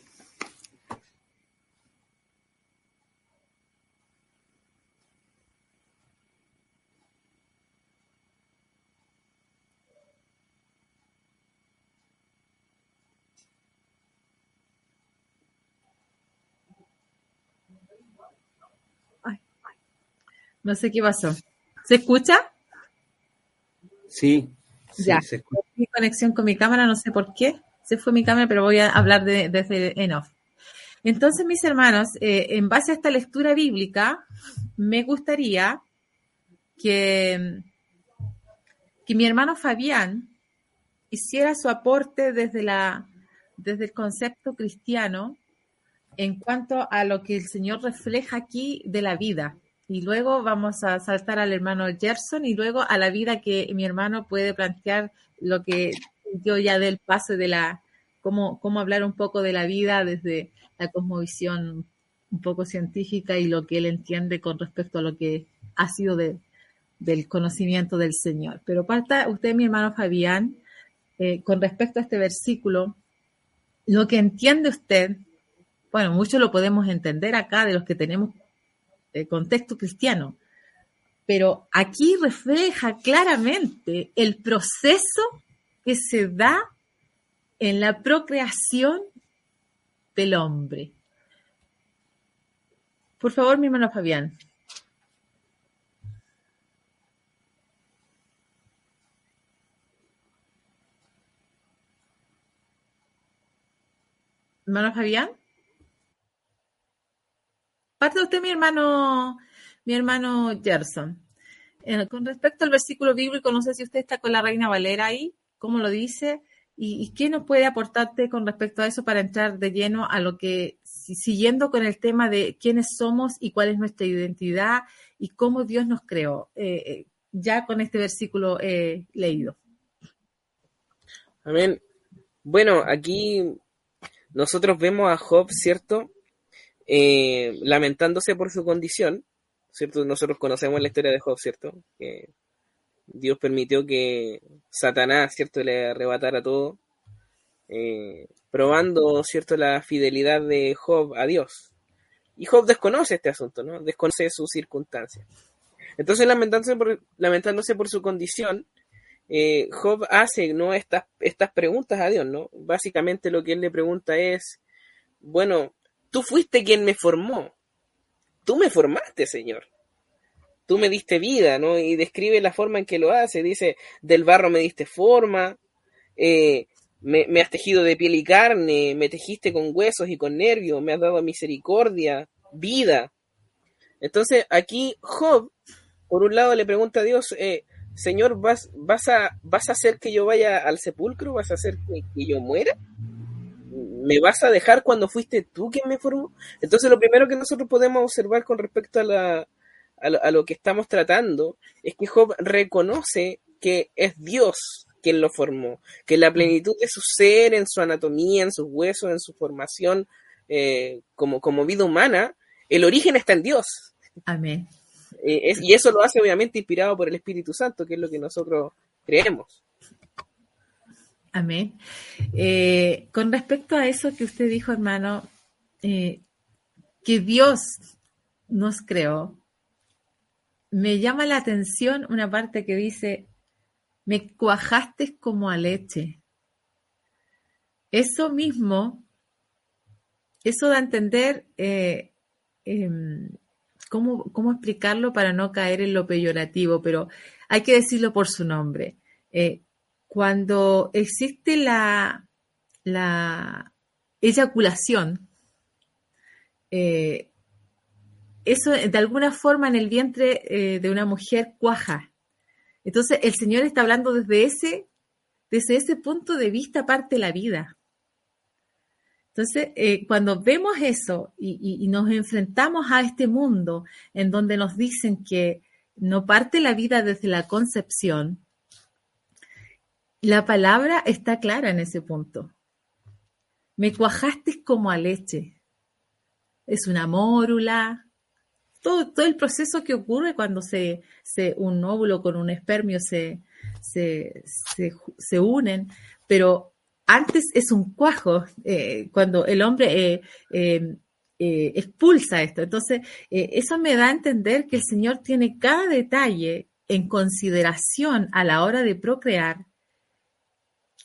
[20.63, 21.35] No sé qué pasó.
[21.85, 22.39] ¿Se escucha?
[24.09, 24.51] Sí.
[24.99, 25.21] ya.
[25.21, 25.43] Se
[25.77, 27.61] Mi conexión con mi cámara, no sé por qué.
[27.85, 30.29] Se fue mi cámara, pero voy a hablar desde en off.
[31.03, 34.25] Entonces, mis hermanos, eh, en base a esta lectura bíblica,
[34.77, 35.81] me gustaría
[36.77, 37.63] que,
[39.07, 40.29] que mi hermano Fabián
[41.09, 43.07] hiciera su aporte desde, la,
[43.57, 45.37] desde el concepto cristiano
[46.17, 49.57] en cuanto a lo que el Señor refleja aquí de la vida.
[49.91, 53.85] Y luego vamos a saltar al hermano Gerson y luego a la vida que mi
[53.85, 55.91] hermano puede plantear lo que
[56.45, 57.83] yo ya del paso de la,
[58.21, 61.87] cómo, cómo hablar un poco de la vida desde la cosmovisión
[62.31, 66.17] un poco científica y lo que él entiende con respecto a lo que ha sido
[66.17, 68.61] del conocimiento del Señor.
[68.65, 70.55] Pero parta usted, mi hermano Fabián,
[71.19, 72.95] eh, con respecto a este versículo,
[73.87, 75.17] lo que entiende usted,
[75.91, 78.31] bueno, mucho lo podemos entender acá de los que tenemos
[79.13, 80.37] el contexto cristiano.
[81.27, 85.23] Pero aquí refleja claramente el proceso
[85.85, 86.69] que se da
[87.59, 89.01] en la procreación
[90.17, 90.93] del hombre.
[93.19, 94.37] Por favor, mi hermano Fabián.
[104.67, 105.40] Hermano Fabián.
[108.01, 109.37] Parte usted, mi hermano,
[109.85, 111.21] mi hermano Gerson.
[111.83, 115.05] Eh, con respecto al versículo bíblico, no sé si usted está con la Reina Valera
[115.05, 116.41] ahí, cómo lo dice,
[116.79, 120.39] y, qué nos puede aportarte con respecto a eso para entrar de lleno a lo
[120.39, 124.85] que, siguiendo con el tema de quiénes somos y cuál es nuestra identidad
[125.19, 128.57] y cómo Dios nos creó, eh, eh, ya con este versículo
[129.13, 129.59] leído.
[131.45, 131.83] Amén.
[132.43, 133.43] Bueno, aquí
[134.33, 136.11] nosotros vemos a Job, ¿cierto?
[137.63, 139.25] Lamentándose por su condición,
[139.71, 140.05] ¿cierto?
[140.05, 141.73] Nosotros conocemos la historia de Job, ¿cierto?
[143.13, 146.79] Dios permitió que Satanás, ¿cierto?, le arrebatara todo,
[147.69, 151.73] eh, probando, ¿cierto?, la fidelidad de Job a Dios.
[152.37, 153.81] Y Job desconoce este asunto, ¿no?
[153.83, 155.27] Desconoce sus circunstancias.
[155.97, 158.67] Entonces, lamentándose por, lamentándose por su condición,
[159.29, 162.49] eh, Job hace, ¿no?, estas, estas preguntas a Dios, ¿no?
[162.53, 164.61] Básicamente lo que él le pregunta es,
[165.21, 165.75] bueno,
[166.11, 167.55] tú fuiste quien me formó,
[168.45, 169.65] tú me formaste, Señor.
[170.67, 171.79] Tú me diste vida, ¿no?
[171.79, 173.43] Y describe la forma en que lo hace.
[173.43, 175.59] Dice, del barro me diste forma,
[176.17, 176.69] eh,
[177.01, 180.93] me, has tejido de piel y carne, me tejiste con huesos y con nervios, me
[180.93, 183.13] has dado misericordia, vida.
[184.01, 185.51] Entonces, aquí Job,
[186.09, 189.99] por un lado, le pregunta a Dios, eh, Señor, ¿vas, vas, a, ¿vas a hacer
[189.99, 191.35] que yo vaya al sepulcro?
[191.35, 192.77] ¿Vas a hacer que yo muera?
[194.03, 196.33] ¿Me vas a dejar cuando fuiste tú quien me formó?
[196.61, 199.49] Entonces lo primero que nosotros podemos observar con respecto a, la,
[200.01, 205.81] a, lo, que estamos tratando es que Job reconoce que es Dios quien lo formó,
[206.05, 210.07] que la plenitud de su ser, en su anatomía, en sus huesos, en su formación
[210.49, 212.35] eh, como, como vida humana,
[212.69, 213.67] el origen está en Dios.
[214.27, 214.69] Amén.
[215.23, 218.19] Eh, y eso lo hace obviamente inspirado por el Espíritu Santo, que es lo que
[218.19, 218.73] nosotros
[219.05, 219.60] creemos.
[221.33, 221.79] Amén.
[222.33, 225.29] Eh, con respecto a eso que usted dijo, hermano,
[225.83, 226.23] eh,
[227.05, 227.61] que Dios
[228.49, 229.39] nos creó,
[230.71, 233.29] me llama la atención una parte que dice,
[234.05, 236.21] me cuajaste como a leche.
[237.93, 239.05] Eso mismo,
[240.43, 242.13] eso da a entender eh,
[242.65, 243.31] em,
[243.89, 247.09] cómo, cómo, explicarlo para no caer en lo peyorativo, pero
[247.49, 248.97] hay que decirlo por su nombre
[250.11, 252.29] cuando existe la,
[252.83, 253.73] la
[254.21, 255.29] eyaculación,
[256.73, 257.31] eh,
[258.45, 262.13] eso de alguna forma en el vientre eh, de una mujer cuaja.
[262.83, 264.89] Entonces el Señor está hablando desde ese,
[265.49, 267.79] desde ese punto de vista parte la vida.
[269.29, 275.23] Entonces, eh, cuando vemos eso y, nos enfrentamos a este mundo en donde nos dicen
[275.23, 275.63] que
[275.95, 278.45] no parte la vida desde la concepción,
[280.23, 282.53] la palabra está clara en ese punto.
[283.77, 285.61] Me cuajaste como a leche.
[286.67, 288.07] Es una mórula.
[288.83, 293.43] Todo, todo el proceso que ocurre cuando se, se, un óvulo con un espermio se,
[293.81, 294.43] se,
[295.19, 295.89] se, unen,
[296.27, 296.75] pero
[297.07, 300.99] antes es un cuajo, eh, cuando el hombre eh, em,
[301.39, 302.63] eh, expulsa esto.
[302.63, 308.45] Entonces, eso me da a entender que el Señor tiene cada detalle en consideración a
[308.45, 309.67] la hora de procrear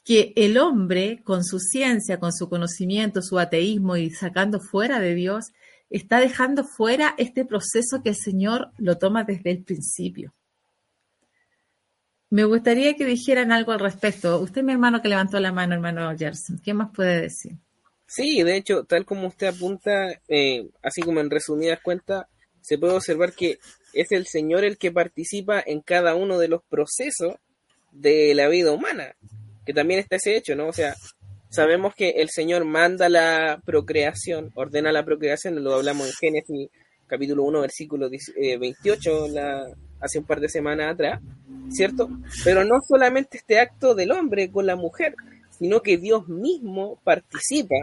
[0.06, 5.16] que el hombre, con su ciencia, con su conocimiento, su ateísmo y sacando fuera de
[5.16, 5.46] Dios,
[5.90, 10.34] está dejando fuera este proceso que el Señor lo toma desde el principio.
[12.30, 14.40] Me gustaría que dijeran algo al respecto.
[14.40, 17.54] Usted, mi hermano, que levantó la mano, hermano Gerson, ¿qué más puede decir?
[18.06, 22.28] Sí, de hecho, tal como usted apunta, eh, así como en resumidas cuentas,
[22.62, 23.58] se puede observar que
[23.94, 27.36] es el Señor el que participa en cada uno de los procesos
[27.92, 29.16] de la vida humana
[29.66, 30.68] que también está ese hecho, ¿no?
[30.68, 30.96] O sea,
[31.50, 36.70] sabemos que el Señor manda la procreación, ordena la procreación, lo hablamos en Génesis
[37.08, 39.66] capítulo 1, versículo 28, eh, la,
[40.00, 41.22] hace un par de semanas atrás,
[41.70, 42.10] ¿cierto?
[42.44, 45.16] Pero no solamente este acto del hombre con la mujer,
[45.52, 47.76] sino que Dios mismo participa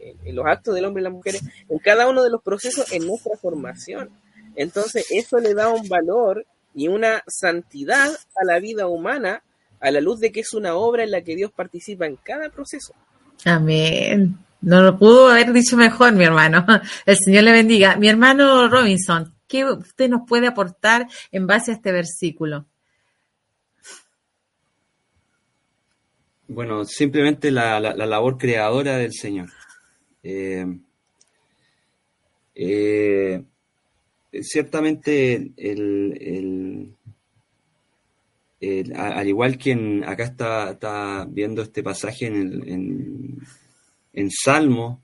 [0.00, 2.90] en, en los actos del hombre y las mujeres, en cada uno de los procesos
[2.92, 4.10] en nuestra formación.
[4.56, 9.42] Entonces, eso le da un valor y una santidad a la vida humana
[9.82, 12.48] a la luz de que es una obra en la que Dios participa en cada
[12.48, 12.94] proceso.
[13.44, 14.38] Amén.
[14.60, 16.64] No lo pudo haber dicho mejor, mi hermano.
[17.06, 17.96] El Señor le bendiga.
[17.96, 22.66] Mi hermano Robinson, ¿qué usted nos puede aportar en base a este versículo?
[26.46, 29.50] Bueno, simplemente la, labor creadora del Señor.
[30.22, 30.66] Eh,
[32.54, 33.42] eh,
[34.40, 36.94] ciertamente el,
[38.94, 43.40] al igual que acá está, viendo este pasaje en,
[44.12, 45.02] en, Salmo,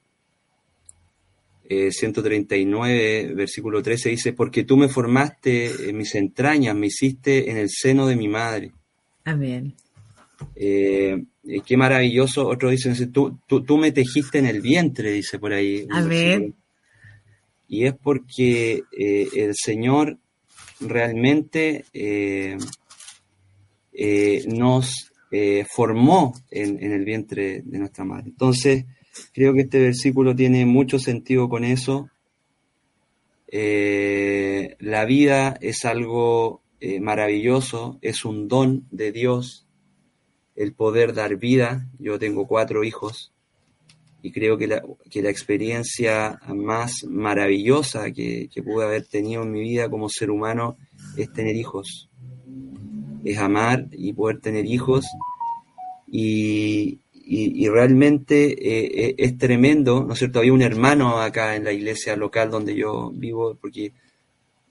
[1.68, 7.68] 139, versículo 13, dice, porque tú me formaste en mis entrañas, me hiciste en el
[7.68, 8.72] seno de mi madre.
[9.24, 9.74] Amén.
[10.54, 11.24] Eh,
[11.66, 12.46] qué maravilloso.
[12.46, 15.86] Otro dice, tú, tú, me tejiste en el vientre, dice por ahí.
[15.90, 16.54] Amén.
[17.68, 20.18] Y es porque eh, el Señor
[20.80, 21.84] realmente
[24.00, 25.12] eh, nos
[25.68, 28.28] formó en, el vientre de nuestra madre.
[28.28, 28.86] Entonces,
[29.34, 32.08] creo que este versículo tiene mucho sentido con eso.
[33.52, 36.62] la vida es algo
[37.00, 39.66] maravilloso, es un don de Dios
[40.58, 41.88] el poder dar vida.
[41.98, 43.32] Yo tengo cuatro hijos
[44.22, 49.60] y creo que la, que la experiencia más maravillosa que, pude haber tenido en mi
[49.60, 50.76] vida como ser humano
[51.16, 52.07] es tener hijos.
[53.24, 55.06] Es amar y poder tener hijos.
[56.06, 57.00] Y,
[57.68, 60.38] realmente eh, eh, es tremendo, ¿no es cierto?
[60.38, 63.92] Había un hermano acá en la iglesia local donde yo vivo, porque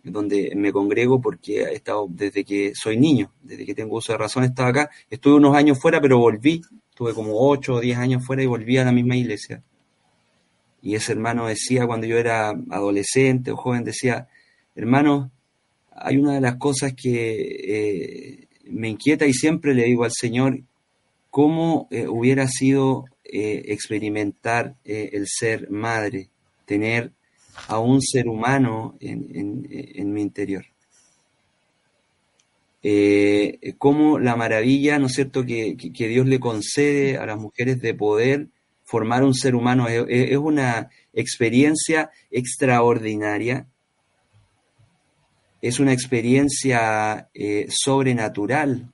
[0.04, 4.18] donde me congrego porque he estado desde que soy niño, desde que tengo uso de
[4.18, 4.90] razón, he estado acá.
[5.10, 6.62] Estuve unos años fuera, pero volví.
[6.90, 9.62] Estuve como 8 o 10 años fuera y volví a la misma iglesia.
[10.82, 14.28] Y ese hermano decía cuando yo era adolescente o joven, decía,
[14.76, 15.32] hermano,
[15.98, 17.12] hay una de las cosas que
[17.68, 20.62] eh, me inquieta y siempre le digo al Señor,
[21.30, 26.30] ¿cómo eh, hubiera sido eh, experimentar el ser madre,
[26.66, 27.12] tener
[27.68, 30.66] a un ser humano en, mi interior.
[33.78, 38.48] Como la maravilla, ¿no es cierto?, que, Dios le concede a las mujeres de poder
[38.88, 43.68] formar un ser humano es, una experiencia extraordinaria,
[45.68, 48.90] es una experiencia eh, sobrenatural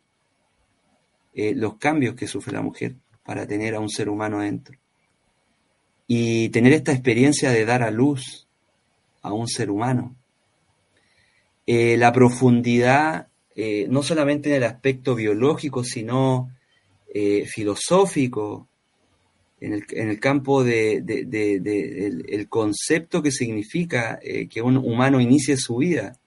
[1.35, 4.75] eh, los cambios que sufre la mujer para tener a un ser humano dentro.
[6.07, 8.47] Y tener esta experiencia de dar a luz,
[9.21, 10.15] a un ser humano.
[11.67, 13.27] Eh, la profundidad,
[13.87, 16.49] no solamente en el aspecto biológico, sino
[17.45, 18.67] filosófico,
[19.61, 24.19] en el, campo del de, el concepto que significa
[24.49, 26.19] que un humano inicie su vida,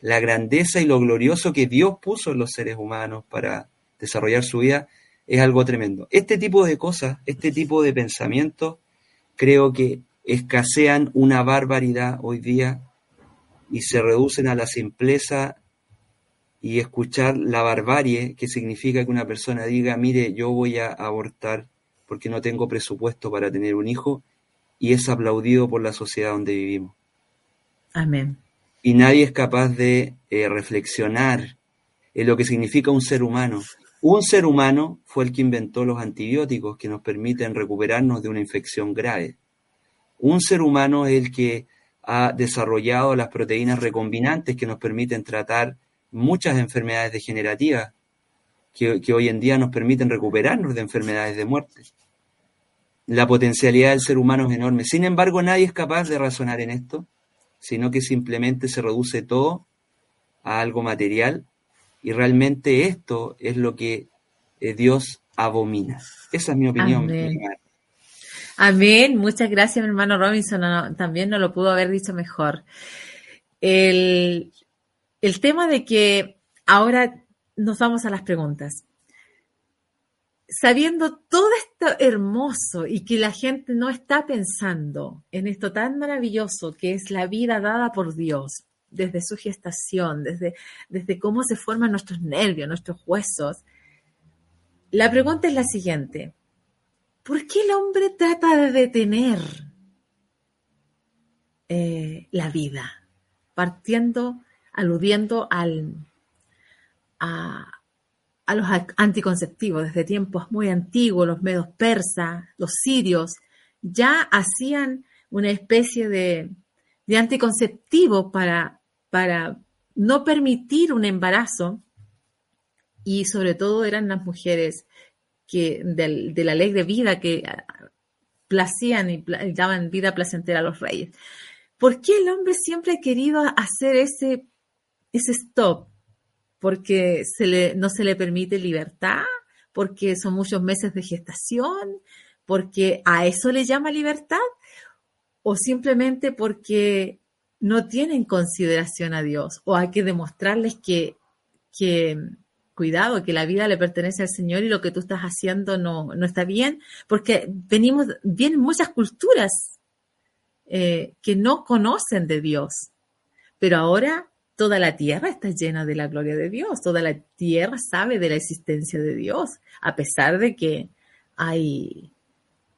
[0.00, 4.58] la grandeza y lo glorioso que Dios puso en los seres humanos para desarrollar su
[4.58, 4.88] vida,
[5.26, 6.08] es algo tremendo.
[6.10, 8.78] Este tipo de cosas, este tipo de pensamientos,
[9.36, 12.82] creo que escasean una barbaridad hoy día
[13.70, 15.56] y se reducen a la simpleza
[16.60, 21.68] y escuchar la barbarie que significa que una persona diga, mire, yo voy a abortar
[22.06, 24.22] porque no tengo presupuesto para tener un hijo
[24.78, 26.94] y es aplaudido por la sociedad donde vivimos.
[27.92, 28.36] Amén.
[28.82, 31.58] Y nadie es capaz de eh, reflexionar
[32.14, 33.62] en lo que significa un ser humano.
[34.00, 38.40] Un ser humano fue el que inventó los antibióticos que nos permiten recuperarnos de una
[38.40, 39.36] infección grave.
[40.18, 41.66] Un ser humano es el que
[42.02, 45.76] ha desarrollado las proteínas recombinantes que nos permiten tratar
[46.10, 47.92] muchas enfermedades degenerativas
[48.72, 51.82] que, hoy en día nos permiten recuperarnos de enfermedades de muerte.
[53.06, 54.84] La potencialidad del ser humano es enorme.
[54.84, 57.06] Sin embargo, nadie es capaz de razonar en esto,
[57.60, 59.66] sino que simplemente se reduce todo
[60.42, 61.44] a algo material
[62.02, 64.08] y realmente esto es lo que
[64.60, 66.00] eh, Dios abomina.
[66.32, 67.08] Esa es mi opinión.
[68.56, 69.16] Amén.
[69.16, 70.96] Muchas gracias, mi hermano Robinson.
[70.96, 72.64] también no lo pudo haber dicho mejor.
[73.60, 74.52] El,
[75.20, 76.36] el tema de que
[76.66, 77.22] ahora
[77.56, 78.84] nos vamos a las preguntas.
[80.48, 81.48] Sabiendo todo
[81.98, 87.26] hermoso y que la gente no está pensando en esto tan maravilloso que es la
[87.26, 90.54] vida dada por Dios, desde su gestación, desde,
[90.88, 93.64] desde cómo se forman nuestros nervios, nuestros huesos,
[94.90, 96.34] la pregunta es la siguiente.
[97.22, 99.38] ¿Por qué el hombre trata de detener
[101.68, 103.08] eh, la vida?
[103.54, 105.94] Partiendo, aludiendo al,
[108.54, 109.84] los anticonceptivos.
[109.84, 113.34] Desde tiempos muy antiguos, los medos persas, los sirios,
[113.82, 116.50] ya hacían una especie de,
[117.06, 118.80] de anticonceptivo para,
[119.10, 119.60] para
[119.94, 121.82] no permitir un embarazo
[123.04, 124.86] y sobre todo eran las mujeres
[125.46, 127.42] que de, la ley de vida que
[128.46, 131.14] placían y daban vida placentera a los reyes.
[131.78, 134.46] ¿Por qué el hombre siempre ha querido hacer ese,
[135.12, 135.89] ese stop?
[136.60, 137.24] Porque
[137.76, 139.24] no se le permite libertad,
[139.72, 142.00] porque son muchos meses de gestación,
[142.46, 144.38] porque a eso le llama libertad,
[145.42, 147.18] o simplemente porque
[147.60, 151.16] no tienen consideración a Dios, o hay que demostrarles que,
[151.76, 152.16] que
[152.74, 156.14] cuidado, que la vida le pertenece al Señor y lo que tú estás haciendo no,
[156.14, 159.78] no está bien, porque venimos, vienen muchas culturas
[160.64, 162.90] eh, que no conocen de Dios.
[163.58, 164.29] Pero ahora
[164.60, 168.28] toda la tierra está llena de la gloria de Dios, toda la tierra sabe de
[168.28, 170.90] la existencia de Dios, a pesar de que
[171.34, 172.12] hay,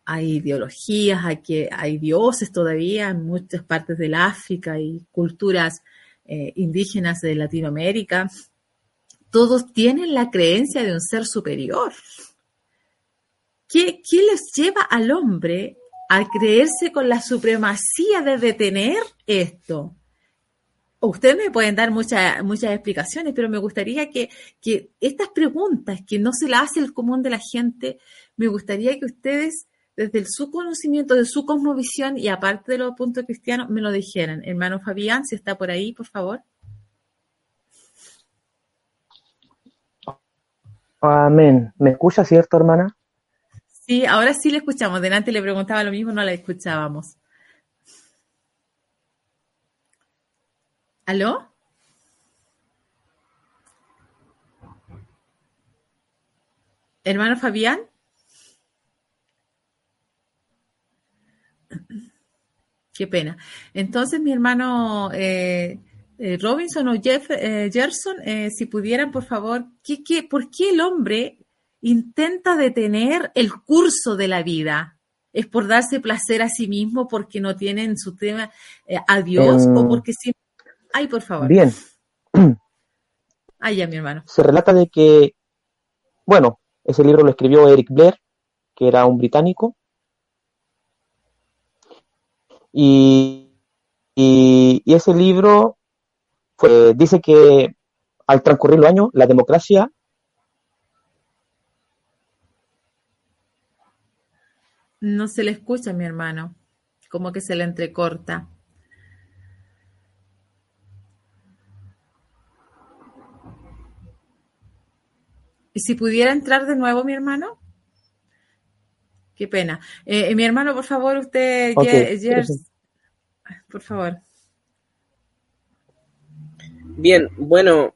[0.05, 5.83] hay ideologías, hay, que, hay dioses todavía en muchas partes del África y culturas
[6.25, 8.31] eh, indígenas de Latinoamérica.
[9.31, 11.93] Todos tienen la creencia de un ser superior.
[13.69, 15.79] ¿Qué, qué les lleva al hombre
[16.09, 19.97] a creerse con la supremacía de detener esto?
[21.05, 24.31] Ustedes me pueden dar muchas muchas explicaciones, pero me gustaría que,
[24.61, 27.99] que estas preguntas que no se las hace el común de la gente,
[28.37, 33.25] me gustaría que ustedes, desde su conocimiento, de su cosmovisión y aparte de los puntos
[33.25, 34.43] cristianos, me lo dijeran.
[34.45, 36.41] Hermano Fabián, si está por ahí, por favor.
[41.01, 41.73] Amén.
[41.79, 42.97] ¿Me escucha, cierto, hermana?
[43.67, 45.03] Sí, ahora sí le escuchamos.
[45.03, 47.17] Delante le preguntaba lo mismo, no la escuchábamos.
[51.05, 51.49] ¿Aló?
[57.05, 57.81] Hermano Fabián.
[62.95, 63.37] Qué pena.
[63.75, 65.81] Entonces, mi hermano eh,
[66.19, 68.17] eh, Robinson o Jeff, eh, Gerson,
[68.51, 71.39] si pudieran, por favor, ¿qué, qué, por qué el hombre
[71.81, 74.99] intenta detener el curso de la vida?
[75.33, 78.53] ¿Es por darse placer a sí mismo porque no tiene en su tema
[79.09, 80.33] a Dios o porque sí?
[80.93, 81.49] Ay, por favor.
[81.49, 81.73] Bien.
[83.59, 84.23] Ay, ya, mi hermano.
[84.27, 85.35] Se relata de que,
[86.27, 88.19] bueno, ese libro lo escribió Eric Blair,
[88.75, 89.77] que era un británico,
[92.73, 93.49] y,
[94.15, 95.79] ese libro
[96.95, 97.75] dice que
[98.27, 99.91] al transcurrir los años, la democracia
[105.01, 106.55] No se le escucha, mi hermano.
[107.11, 108.49] Como que se le entrecorta.
[115.75, 117.59] ¿Y si pudiera entrar de nuevo, mi hermano?
[119.35, 119.81] Qué pena.
[120.05, 121.75] Eh, eh, mi hermano, por favor, usted,
[123.71, 124.19] por favor.
[126.97, 127.95] Bien, bueno,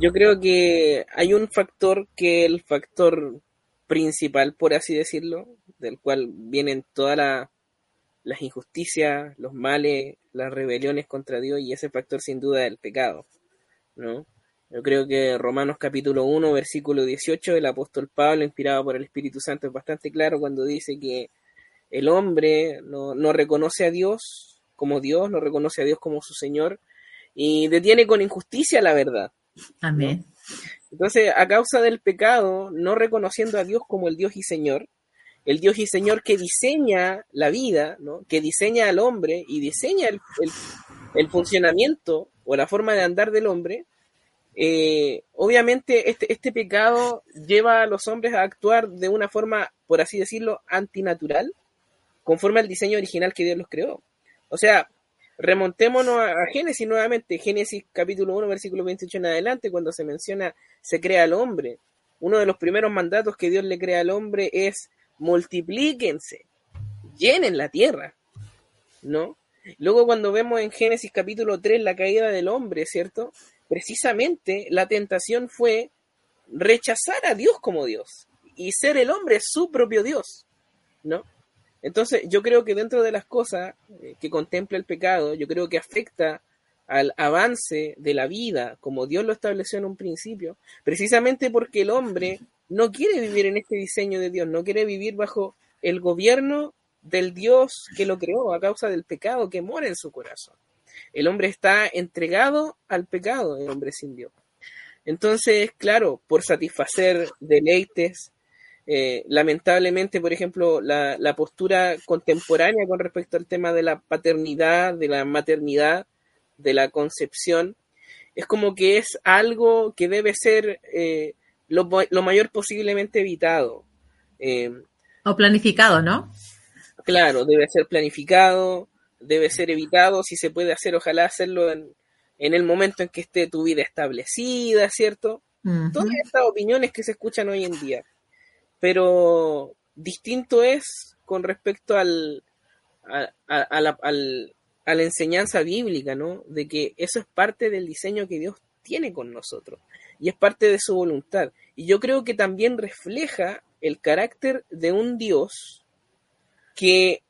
[0.00, 3.40] yo creo que hay un factor que el factor
[3.86, 5.48] principal, por así decirlo,
[5.78, 7.48] del cual vienen todas
[8.22, 12.78] las injusticias, los males, las rebeliones contra Dios, y ese factor sin duda es el
[12.78, 13.26] pecado,
[13.96, 14.26] ¿no?
[14.70, 19.40] Yo creo que Romanos capítulo 1, versículo 18, el apóstol Pablo, inspirado por el Espíritu
[19.40, 21.30] Santo, es bastante claro cuando dice que
[21.90, 26.34] el hombre no, no reconoce a Dios como Dios, no reconoce a Dios como su
[26.34, 26.80] Señor
[27.34, 29.32] y detiene con injusticia la verdad.
[29.80, 30.24] Amén.
[30.92, 34.88] Entonces, a causa del pecado, no reconociendo a Dios como el Dios y Señor,
[35.44, 38.24] el Dios y Señor que diseña la vida, ¿no?
[38.28, 40.20] que diseña al hombre y diseña el,
[41.16, 43.86] el funcionamiento o la forma de andar del hombre,
[44.62, 50.02] eh, obviamente este, este pecado lleva a los hombres a actuar de una forma, por
[50.02, 51.54] así decirlo, antinatural,
[52.24, 54.02] conforme al diseño original que Dios los creó.
[54.50, 54.90] O sea,
[55.38, 61.00] remontémonos a, Génesis nuevamente, Génesis capítulo 1, versículo 28 en adelante, cuando se menciona se
[61.00, 61.78] crea al hombre.
[62.20, 66.44] Uno de los primeros mandatos que Dios le crea al hombre es multiplíquense,
[67.16, 68.14] llenen la tierra,
[69.00, 69.38] ¿no?
[69.78, 73.32] Luego cuando vemos en Génesis capítulo 3 la caída del hombre, ¿cierto?
[73.70, 75.92] Precisamente la tentación fue
[76.48, 80.44] rechazar a Dios como Dios y ser el hombre su propio Dios,
[81.04, 81.24] ¿no?
[81.80, 85.68] Entonces, yo creo que dentro de las cosas eh, que contempla el pecado, yo creo
[85.68, 86.42] que afecta
[86.88, 91.90] al avance de la vida como Dios lo estableció en un principio, precisamente porque el
[91.90, 96.74] hombre no quiere vivir en este diseño de Dios, no quiere vivir bajo el gobierno
[97.02, 100.56] del Dios que lo creó a causa del pecado que mora en su corazón.
[101.12, 104.32] El hombre está entregado al pecado, el hombre sin Dios.
[105.04, 108.32] Entonces, claro, por satisfacer deleites,
[108.86, 115.08] eh, lamentablemente, por ejemplo, la, postura contemporánea con respecto al tema de la paternidad, de
[115.08, 116.06] la maternidad,
[116.58, 117.76] de la concepción,
[118.34, 121.34] es como que es algo que debe ser eh,
[121.68, 121.84] lo,
[122.22, 123.84] mayor posiblemente evitado.
[124.38, 124.72] Eh,
[125.24, 126.32] o planificado, ¿no?
[127.04, 128.88] Claro, debe ser planificado,
[129.20, 131.94] debe ser evitado, si se puede hacer, ojalá hacerlo en,
[132.38, 135.42] en el momento en que esté tu vida establecida, ¿cierto?
[135.92, 138.02] Todas estas opiniones que se escuchan hoy en día.
[138.80, 142.42] Pero distinto es con respecto al,
[143.04, 146.42] a, la, a la enseñanza bíblica, ¿no?
[146.46, 149.78] De que eso es parte del diseño que Dios tiene con nosotros
[150.18, 151.52] y es parte de su voluntad.
[151.74, 155.84] Y yo creo que también refleja el carácter de un Dios
[156.74, 157.22] que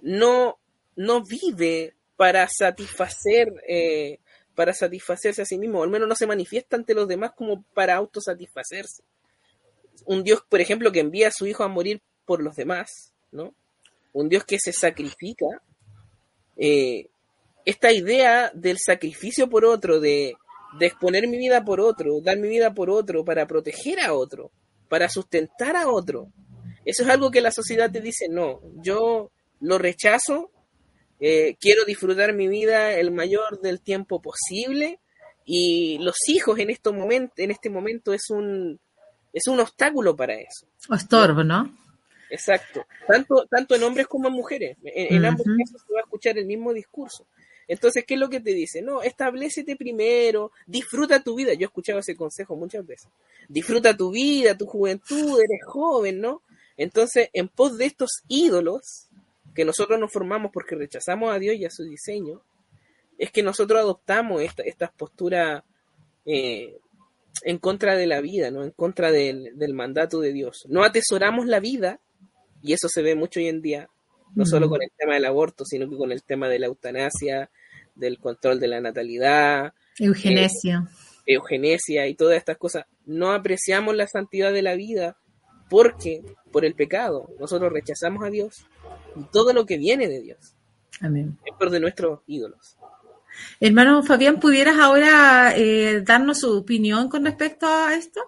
[0.00, 0.58] no
[0.96, 4.18] no vive para satisfacer, eh,
[4.54, 7.94] para satisfacerse a sí mismo, al menos no se manifiesta ante los demás como para
[7.94, 9.02] autosatisfacerse.
[10.06, 13.54] Un Dios, por ejemplo, que envía a su hijo a morir por los demás, ¿no?
[14.12, 15.46] Un Dios que se sacrifica.
[16.56, 17.08] Eh,
[17.64, 20.34] esta idea del sacrificio por otro, de,
[20.78, 24.50] de exponer mi vida por otro, dar mi vida por otro, para proteger a otro,
[24.88, 26.28] para sustentar a otro,
[26.86, 30.52] eso es algo que la sociedad te dice, no, yo lo rechazo,
[31.20, 35.00] eh, quiero disfrutar mi vida el mayor del tiempo posible
[35.44, 38.78] y los hijos en, este momento, en este momento es un,
[39.32, 40.66] es un obstáculo para eso.
[40.88, 41.72] O estorbo, ¿no?
[42.28, 44.76] Exacto, tanto, tanto en hombres como en mujeres.
[44.84, 47.26] En, ambos casos se va a escuchar el mismo discurso.
[47.68, 48.82] Entonces, ¿qué es lo que te dice?
[48.82, 51.52] No, establecete primero, disfruta tu vida.
[51.54, 53.08] Yo he escuchado ese consejo muchas veces.
[53.48, 56.42] Disfruta tu vida, tu juventud, eres joven, ¿no?
[56.76, 59.05] Entonces, en pos de estos ídolos
[59.56, 62.42] que nosotros nos formamos porque rechazamos a Dios y a su diseño,
[63.18, 65.64] es que nosotros adoptamos esta, estas posturas
[66.26, 66.76] eh,
[67.42, 68.62] en contra de la vida, ¿no?
[68.62, 70.66] en contra del, mandato de Dios.
[70.68, 72.00] No atesoramos la vida,
[72.62, 73.88] y eso se ve mucho hoy en día,
[74.34, 77.50] no solo con el tema del aborto, sino que con el tema de la eutanasia,
[77.94, 79.72] del control de la natalidad.
[79.98, 80.86] Eugenesia.
[81.26, 82.84] Eh, eugenesia y todas estas cosas.
[83.06, 85.16] No apreciamos la santidad de la vida
[85.70, 88.66] porque por el pecado nosotros rechazamos a Dios
[89.16, 90.54] y todo lo que viene de Dios.
[91.00, 91.38] Amén.
[91.44, 92.76] Es por de nuestros ídolos.
[93.60, 98.20] Hermano Fabián, ¿pudieras ahora eh, darnos su opinión con respecto a esto?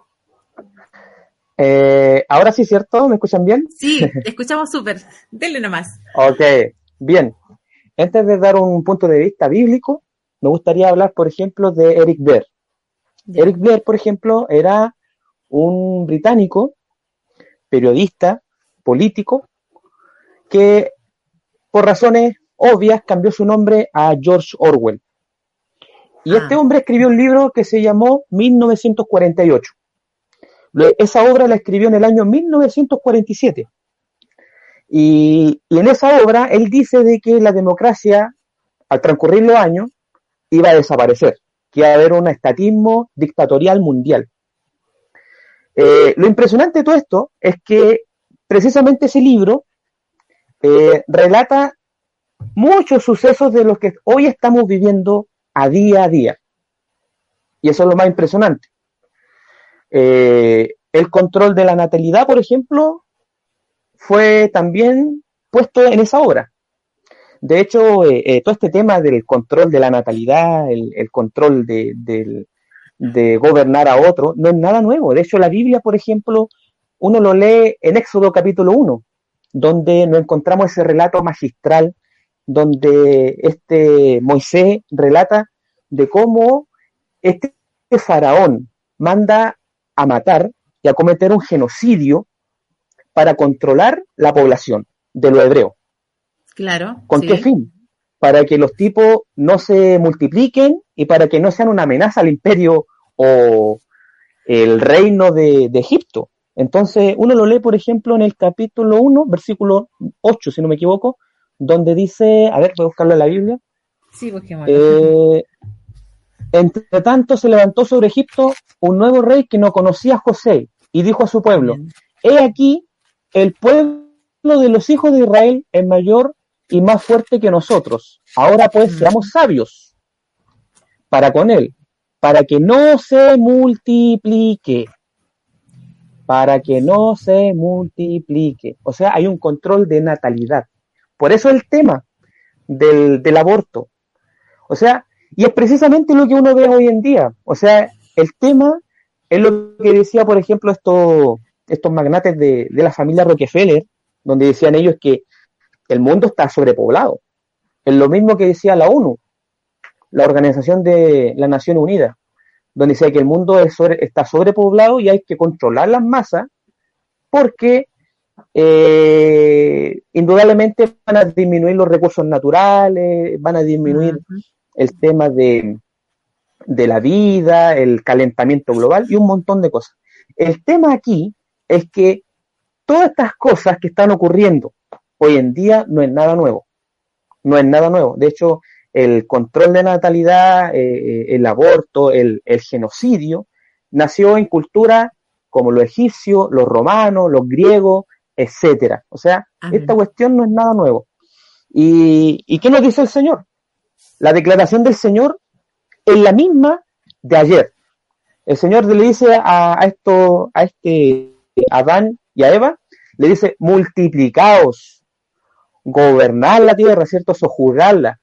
[1.57, 3.07] Eh, ahora sí, ¿cierto?
[3.09, 3.67] ¿Me escuchan bien?
[3.75, 5.01] Sí, te escuchamos súper.
[5.31, 5.99] Denle nomás.
[6.15, 6.41] Ok,
[6.99, 7.35] bien.
[7.97, 10.03] Antes de dar un punto de vista bíblico,
[10.41, 12.45] me gustaría hablar, por ejemplo, de Eric Blair.
[13.33, 14.95] Eric Blair, por ejemplo, era
[15.49, 16.75] un británico
[17.67, 18.41] periodista,
[18.83, 19.49] político,
[20.49, 20.91] que
[21.71, 25.01] por razones obvias cambió su nombre a George Orwell.
[26.25, 26.59] Y este ah.
[26.59, 29.71] hombre escribió un libro que se llamó 1948.
[30.97, 33.67] Esa obra la escribió en el año 1947.
[34.89, 38.35] Y, y, en esa obra él dice de que la democracia,
[38.89, 39.89] al transcurrir los años,
[40.49, 41.37] iba a desaparecer,
[41.71, 44.27] que iba a haber un estatismo dictatorial mundial.
[45.75, 48.01] Eh, lo impresionante de todo esto es que
[48.47, 49.65] precisamente ese libro
[50.61, 51.73] eh, relata
[52.55, 56.37] muchos sucesos de los que hoy estamos viviendo a día a día.
[57.61, 58.67] Y eso es lo más impresionante.
[59.91, 63.05] Eh, el control de la natalidad, por ejemplo,
[63.95, 66.51] fue también puesto en esa obra.
[67.41, 67.79] De hecho,
[68.43, 72.47] todo este tema del control de la natalidad, el, control del,
[72.97, 75.13] de gobernar a otro, no es nada nuevo.
[75.13, 76.49] De hecho, la Biblia, por ejemplo,
[76.99, 79.03] uno lo lee en Éxodo capítulo 1,
[79.51, 81.95] donde nos encontramos ese relato magistral,
[82.45, 85.49] donde este Moisés relata
[85.89, 86.67] de cómo
[87.21, 87.53] este
[87.97, 89.57] faraón manda
[89.95, 92.27] a matar y a cometer un genocidio
[93.13, 95.73] para controlar la población de los hebreos.
[96.55, 97.01] Claro.
[97.07, 97.71] ¿Con qué fin?
[98.19, 102.27] para que los tipos no se multipliquen y para que no sean una amenaza al
[102.27, 102.85] imperio
[103.15, 103.79] o
[104.45, 106.29] el reino de, Egipto.
[106.59, 110.75] Entonces, uno lo lee, por ejemplo, en el capítulo 1, versículo 8, si no me
[110.75, 111.17] equivoco,
[111.57, 113.59] donde dice, a ver, voy a buscarlo en la Biblia.
[114.11, 114.29] Sí,
[114.67, 115.43] eh,
[116.51, 121.01] entre tanto se levantó sobre Egipto un nuevo rey que no conocía a José y
[121.01, 121.77] dijo a su pueblo,
[122.23, 122.85] he aquí,
[123.31, 124.03] el pueblo
[124.43, 126.35] de los hijos de Israel es mayor
[126.67, 128.21] y más fuerte que nosotros.
[128.35, 129.95] Ahora pues seamos sabios
[131.07, 131.73] para con él,
[132.19, 134.87] para que no se multiplique,
[136.29, 138.77] para que no se multiplique.
[138.83, 140.65] O sea, hay un control de natalidad.
[141.17, 142.05] Por eso el tema
[142.67, 143.87] del, del aborto.
[144.67, 147.33] O sea, y es precisamente lo que uno ve hoy en día.
[147.43, 148.79] O sea, el tema
[149.27, 153.87] es lo que decía, por ejemplo, estos, estos magnates de, de la familia Rockefeller,
[154.23, 155.23] donde decían ellos que
[155.87, 157.21] el mundo está sobrepoblado.
[157.83, 159.17] Es lo mismo que decía la ONU,
[160.11, 162.15] la Organización de la Naciones Unidas,
[162.79, 166.47] donde decía que el mundo está sobrepoblado y hay que controlar las masas
[167.29, 167.89] porque
[168.53, 174.17] eh, indudablemente van a disminuir los recursos naturales, van a disminuir
[174.75, 175.77] el tema de,
[176.67, 179.97] de la vida, el calentamiento global y un montón de cosas.
[180.37, 181.35] El tema aquí
[181.67, 182.23] es que
[182.85, 184.73] todas estas cosas que están ocurriendo
[185.17, 186.65] hoy en día no es nada nuevo.
[187.43, 188.15] No es nada nuevo.
[188.15, 188.61] De hecho,
[188.93, 193.47] el control de natalidad, eh, eh, el aborto, el, genocidio,
[193.91, 195.13] nació en cultura
[195.49, 199.03] como los egipcios, los romanos, los griegos, etcétera.
[199.09, 201.07] O sea, esta cuestión no es nada nuevo.
[201.69, 203.45] ¿Y, ¿Y qué nos dice el Señor?
[204.19, 205.39] La declaración del Señor
[206.05, 206.83] es la misma
[207.21, 207.73] de ayer.
[208.45, 211.35] El Señor le dice a, esto, a este
[211.69, 212.79] Adán y a Eva,
[213.17, 215.03] le dice, multiplicaos,
[215.83, 217.33] gobernar la tierra, ¿cierto?
[217.33, 218.18] Sojuzgarla.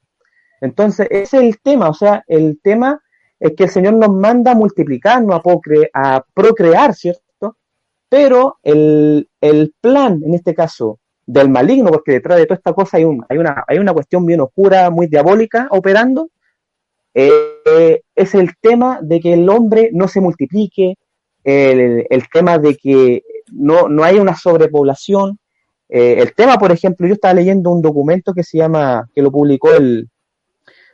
[0.61, 3.00] Entonces, ese es el tema, o sea, el tema
[3.38, 7.57] es que el Señor nos manda a multiplicarnos, a, a procrear, ¿cierto?
[8.09, 9.28] Pero el,
[9.80, 13.64] plan, en este caso, del maligno, porque detrás de toda esta cosa hay, hay, una,
[13.66, 16.30] hay una cuestión bien oscura, muy diabólica operando,
[17.14, 20.96] eh, es el tema de que el hombre no se multiplique,
[21.44, 25.38] el, tema de que no, no haya una sobrepoblación,
[25.88, 29.30] eh, el tema, por ejemplo, yo estaba leyendo un documento que se llama, que lo
[29.30, 30.09] publicó el,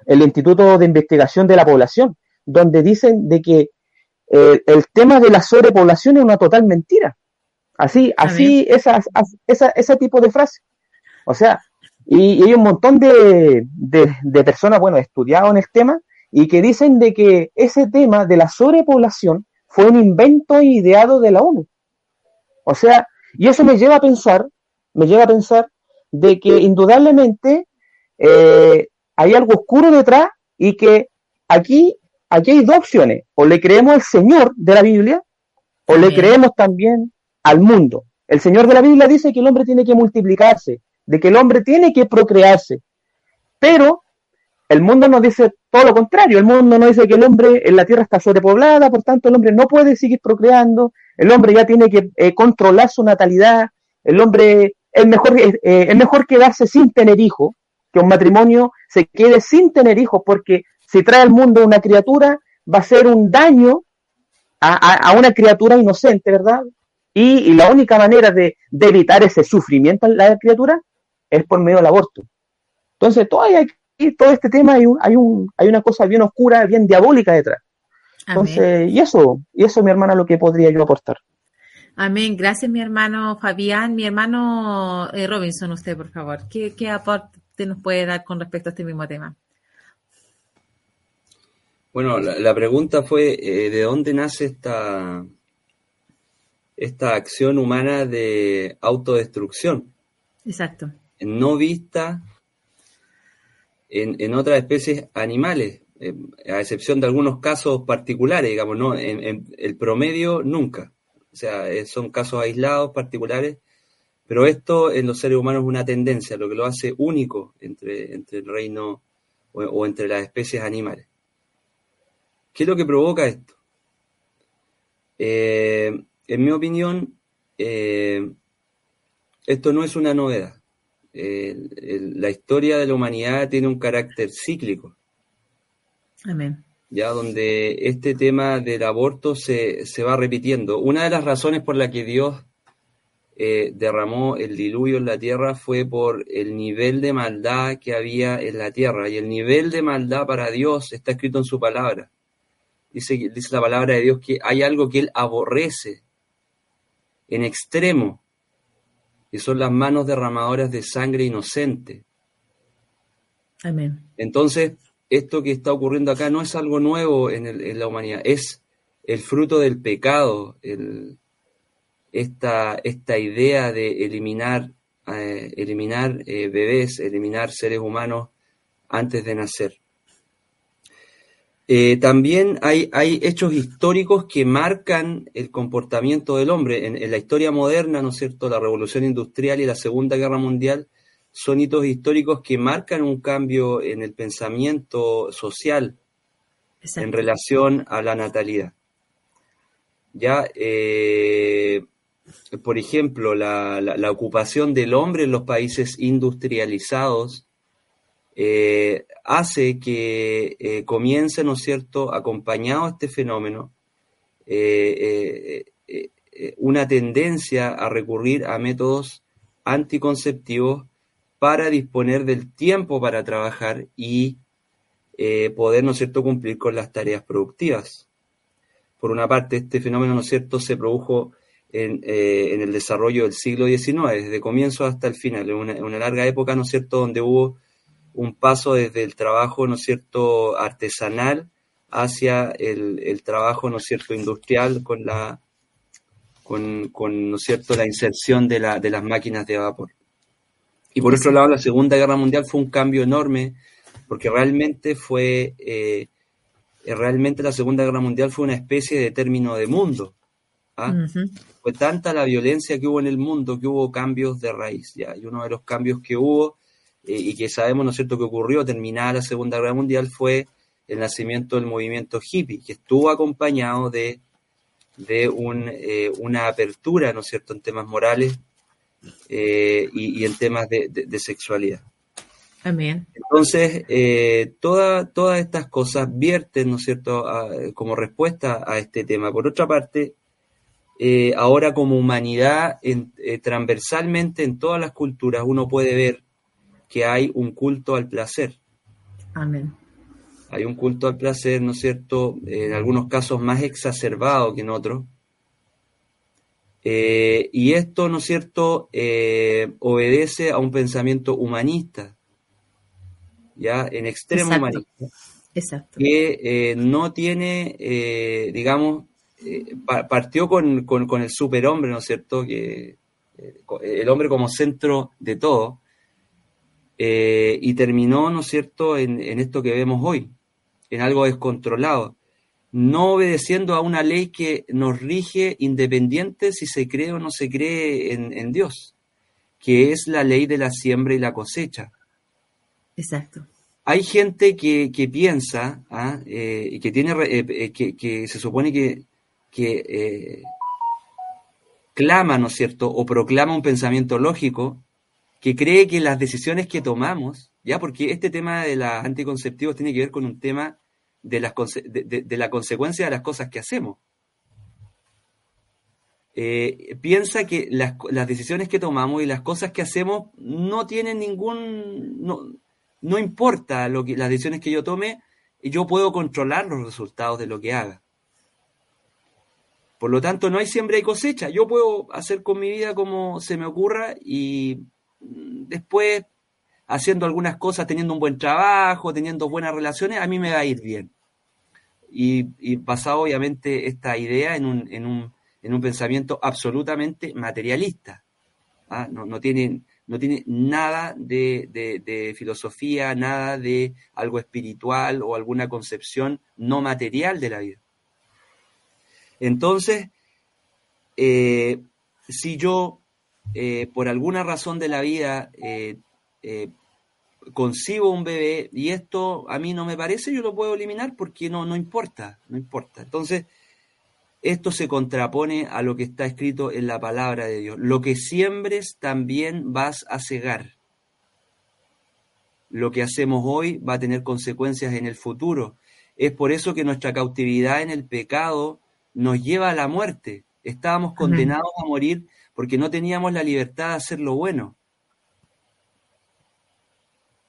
[0.07, 3.71] el Instituto de Investigación de la Población, donde dicen de que
[4.31, 7.17] eh, el tema de la sobrepoblación es una total mentira.
[7.77, 9.01] Así, así, esa,
[9.47, 10.61] esa, ese tipo de frase.
[11.27, 11.61] O sea,
[12.05, 15.99] y, hay un montón de, de, personas, bueno, estudiado en el tema,
[16.31, 21.31] y que dicen de que ese tema de la sobrepoblación fue un invento ideado de
[21.31, 21.67] la ONU.
[22.65, 24.47] O sea, y eso me lleva a pensar,
[24.95, 25.69] me lleva a pensar
[26.11, 27.67] de que indudablemente
[28.19, 31.09] eh, hay algo oscuro detrás y que
[31.49, 31.97] aquí,
[32.31, 33.25] aquí hay dos opciones.
[33.35, 35.23] O le creemos al Señor de la Biblia
[35.87, 38.05] o le creemos también al mundo.
[38.27, 41.37] El Señor de la Biblia dice que el hombre tiene que multiplicarse, de que el
[41.37, 42.81] hombre tiene que procrearse.
[43.59, 44.03] Pero
[44.69, 46.39] el mundo nos dice todo lo contrario.
[46.39, 49.35] El mundo nos dice que el hombre en la tierra está sobrepoblada, por tanto el
[49.35, 50.93] hombre no puede seguir procreando.
[51.17, 53.67] El hombre ya tiene que eh, controlar su natalidad.
[54.03, 57.55] El hombre es mejor, eh, es mejor quedarse sin tener hijos
[57.93, 62.39] que un matrimonio se quede sin tener hijos, porque si trae al mundo una criatura,
[62.73, 63.83] va a ser un daño
[64.61, 66.63] a, una criatura inocente, ¿verdad?
[67.13, 70.81] Y, la única manera de, evitar ese sufrimiento en la criatura
[71.29, 72.23] es por medio del aborto.
[72.93, 73.65] Entonces, todavía
[73.99, 77.33] hay, todo este tema hay, un, hay, un, hay una cosa bien oscura, bien diabólica
[77.33, 77.59] detrás.
[78.27, 81.17] Entonces, y eso, y eso, mi hermana, lo que podría yo aportar.
[81.97, 82.37] Amén.
[82.37, 83.95] Gracias, mi hermano Fabián.
[83.97, 86.49] Mi hermano eh, Robinson, usted, por favor.
[86.49, 89.37] ¿Qué, qué aporte nos puede dar con respecto a este mismo tema?
[91.93, 95.27] Bueno, la, pregunta fue, eh, ¿de dónde nace esta,
[96.75, 99.93] esta acción humana de autodestrucción?
[100.47, 100.91] Exacto.
[101.21, 102.23] No vista
[103.91, 106.15] en, otras especies animales, eh,
[106.49, 108.97] a excepción de algunos casos particulares, digamos, ¿no?
[108.97, 110.93] En, el promedio nunca.
[111.31, 113.59] O sea, eh, son casos aislados, particulares,
[114.33, 118.15] pero esto en los seres humanos es una tendencia, lo que lo hace único entre,
[118.15, 119.03] entre el reino
[119.53, 121.07] o, entre las especies animales.
[122.51, 123.53] ¿Qué es lo que provoca esto?
[125.19, 127.19] Eh, en mi opinión,
[127.59, 128.27] eh,
[129.47, 130.63] esto no es una novedad.
[131.13, 134.97] la historia de la humanidad tiene un carácter cíclico.
[136.25, 136.65] Amén.
[136.89, 140.79] Ya donde este tema del aborto se, se va repitiendo.
[140.79, 142.47] Una de las razones por la que Dios
[143.45, 148.41] eh, derramó el diluvio en la tierra fue por el nivel de maldad que había
[148.41, 149.09] en la tierra.
[149.09, 152.13] Y el nivel de maldad para Dios está escrito en su palabra.
[152.93, 156.05] Dice, dice la palabra de Dios que hay algo que Él aborrece
[157.27, 158.23] en extremo,
[159.33, 162.05] y son las manos derramadoras de sangre inocente.
[163.65, 164.05] Amén.
[164.19, 164.75] Entonces,
[165.11, 168.63] esto que está ocurriendo acá no es algo nuevo en, en la humanidad, es
[169.03, 171.19] el fruto del pecado, el,
[172.13, 174.71] esta, esta idea de eliminar,
[175.07, 178.29] eh, eliminar eh, bebés, eliminar seres humanos
[178.89, 179.79] antes de nacer.
[181.67, 186.87] Eh, también hay, hay, hechos históricos que marcan el comportamiento del hombre.
[186.87, 190.89] En, la historia moderna, ¿no es cierto?, la revolución industrial y la Segunda Guerra Mundial
[191.31, 195.97] son hitos históricos que marcan un cambio en el pensamiento social
[196.97, 198.75] en relación a la natalidad.
[200.13, 200.45] Ya,
[202.63, 207.47] por ejemplo, la, ocupación del hombre en los países industrializados
[208.35, 213.73] eh, hace que eh, comience, ¿no es cierto?, acompañado a este fenómeno,
[214.47, 215.65] eh,
[216.57, 219.23] una tendencia a recurrir a métodos
[219.65, 220.87] anticonceptivos
[221.39, 224.39] para disponer del tiempo para trabajar y
[225.57, 228.09] poder, ¿no es cierto?, cumplir con las tareas productivas.
[228.99, 231.33] Por una parte, este fenómeno, ¿no es cierto?, se produjo
[231.75, 236.27] eh, en, el desarrollo del siglo XIX, desde comienzo hasta el final, en una, larga
[236.27, 237.57] época, ¿no es cierto?, donde hubo
[238.13, 241.49] un paso desde el trabajo, ¿no es cierto?, artesanal
[241.91, 245.41] hacia el, trabajo, ¿no es cierto?, industrial con la,
[246.43, 249.93] con, ¿no es cierto?, la inserción de, la, de las máquinas de vapor.
[250.93, 253.55] Y por otro lado, la Segunda Guerra Mundial fue un cambio enorme,
[254.09, 256.09] porque realmente fue, eh,
[256.85, 260.15] realmente la Segunda Guerra Mundial fue una especie de término de mundo.
[260.77, 260.93] ¿ah?
[261.63, 264.95] Fue tanta la violencia que hubo en el mundo que hubo cambios de raíz.
[264.97, 265.17] ¿ya?
[265.17, 266.59] Y uno de los cambios que hubo
[267.05, 270.49] eh, y que sabemos, ¿no es cierto?, que ocurrió terminada la Segunda Guerra Mundial fue
[270.89, 274.21] el nacimiento del movimiento hippie, que estuvo acompañado de,
[274.97, 278.39] de un, eh, una apertura, ¿no es cierto?, en temas morales
[279.29, 281.81] eh, y, en temas de, sexualidad.
[282.63, 283.07] También.
[283.15, 283.85] Entonces,
[284.61, 287.25] todas estas cosas vierten, ¿no es cierto?,
[287.75, 289.33] como respuesta a este tema.
[289.33, 290.15] Por otra parte,
[291.37, 292.79] ahora como humanidad,
[293.43, 296.23] transversalmente en todas las culturas, uno puede ver
[296.89, 298.59] que hay un culto al placer.
[299.35, 299.75] Amén.
[300.51, 302.37] Hay un culto al placer, ¿no es cierto?
[302.47, 305.05] En algunos casos más exacerbado que en otros.
[306.85, 312.17] Eh, y esto, ¿no es cierto?, eh, obedece a un pensamiento humanista,
[313.55, 315.07] ya en extremo humanista,
[315.55, 315.99] Exacto.
[315.99, 319.05] que eh, no tiene, digamos,
[320.09, 322.97] partió con, con, el superhombre, ¿no es cierto?, que
[323.83, 325.81] el hombre como centro de todo,
[326.99, 330.31] eh, y terminó, ¿no es cierto?, en, esto que vemos hoy,
[330.91, 332.17] en algo descontrolado,
[332.71, 337.51] no obedeciendo a una ley que nos rige independiente si se cree o no se
[337.51, 338.95] cree en, Dios,
[339.59, 341.93] que es la ley de la siembra y la cosecha.
[342.97, 343.47] Exacto.
[343.85, 346.21] Hay gente que, piensa, ¿ah?
[346.25, 349.03] eh, que, tiene, eh, que, se supone que,
[349.53, 350.43] que
[351.95, 354.83] clama, ¿no es cierto?, o proclama un pensamiento lógico,
[355.41, 359.93] que cree que las decisiones que tomamos, ya porque este tema de los anticonceptivos tiene
[359.93, 360.79] que ver con un tema
[361.23, 361.53] de, las,
[361.85, 363.99] de, la consecuencia de las cosas que hacemos.
[366.35, 367.97] Eh, piensa que las,
[368.27, 372.53] decisiones que tomamos y las cosas que hacemos no tienen ningún, no,
[373.01, 375.23] no importa lo que, las decisiones que yo tome,
[375.63, 378.02] yo puedo controlar los resultados de lo que haga.
[380.03, 381.49] Por lo tanto, no hay siembra y cosecha.
[381.49, 384.81] Yo puedo hacer con mi vida como se me ocurra y
[385.21, 386.25] después
[386.89, 390.65] haciendo algunas cosas, teniendo un buen trabajo, teniendo buenas relaciones, a mí me va a
[390.65, 391.13] ir bien.
[392.11, 395.33] Y, y basado obviamente esta idea en un, en un,
[395.63, 398.25] en un pensamiento absolutamente materialista.
[398.89, 399.07] ¿ah?
[399.09, 401.69] No, no, tiene, no tiene nada de,
[402.05, 407.82] de, filosofía, nada de algo espiritual o alguna concepción no material de la vida.
[409.43, 410.11] Entonces,
[411.17, 411.81] eh,
[412.29, 413.01] si yo
[413.55, 415.97] eh, por alguna razón de la vida eh,
[417.53, 421.51] concibo un bebé y esto a mí no me parece, yo lo puedo eliminar porque
[421.51, 423.03] no, no importa, no importa.
[423.03, 423.47] Entonces,
[424.43, 427.79] esto se contrapone a lo que está escrito en la palabra de Dios.
[427.81, 430.77] Lo que siembres también vas a cegar.
[432.71, 435.77] Lo que hacemos hoy va a tener consecuencias en el futuro.
[436.17, 438.79] Es por eso que nuestra cautividad en el pecado
[439.15, 440.45] nos lleva a la muerte.
[440.63, 444.77] Estábamos condenados a morir porque no teníamos la libertad de hacer lo bueno.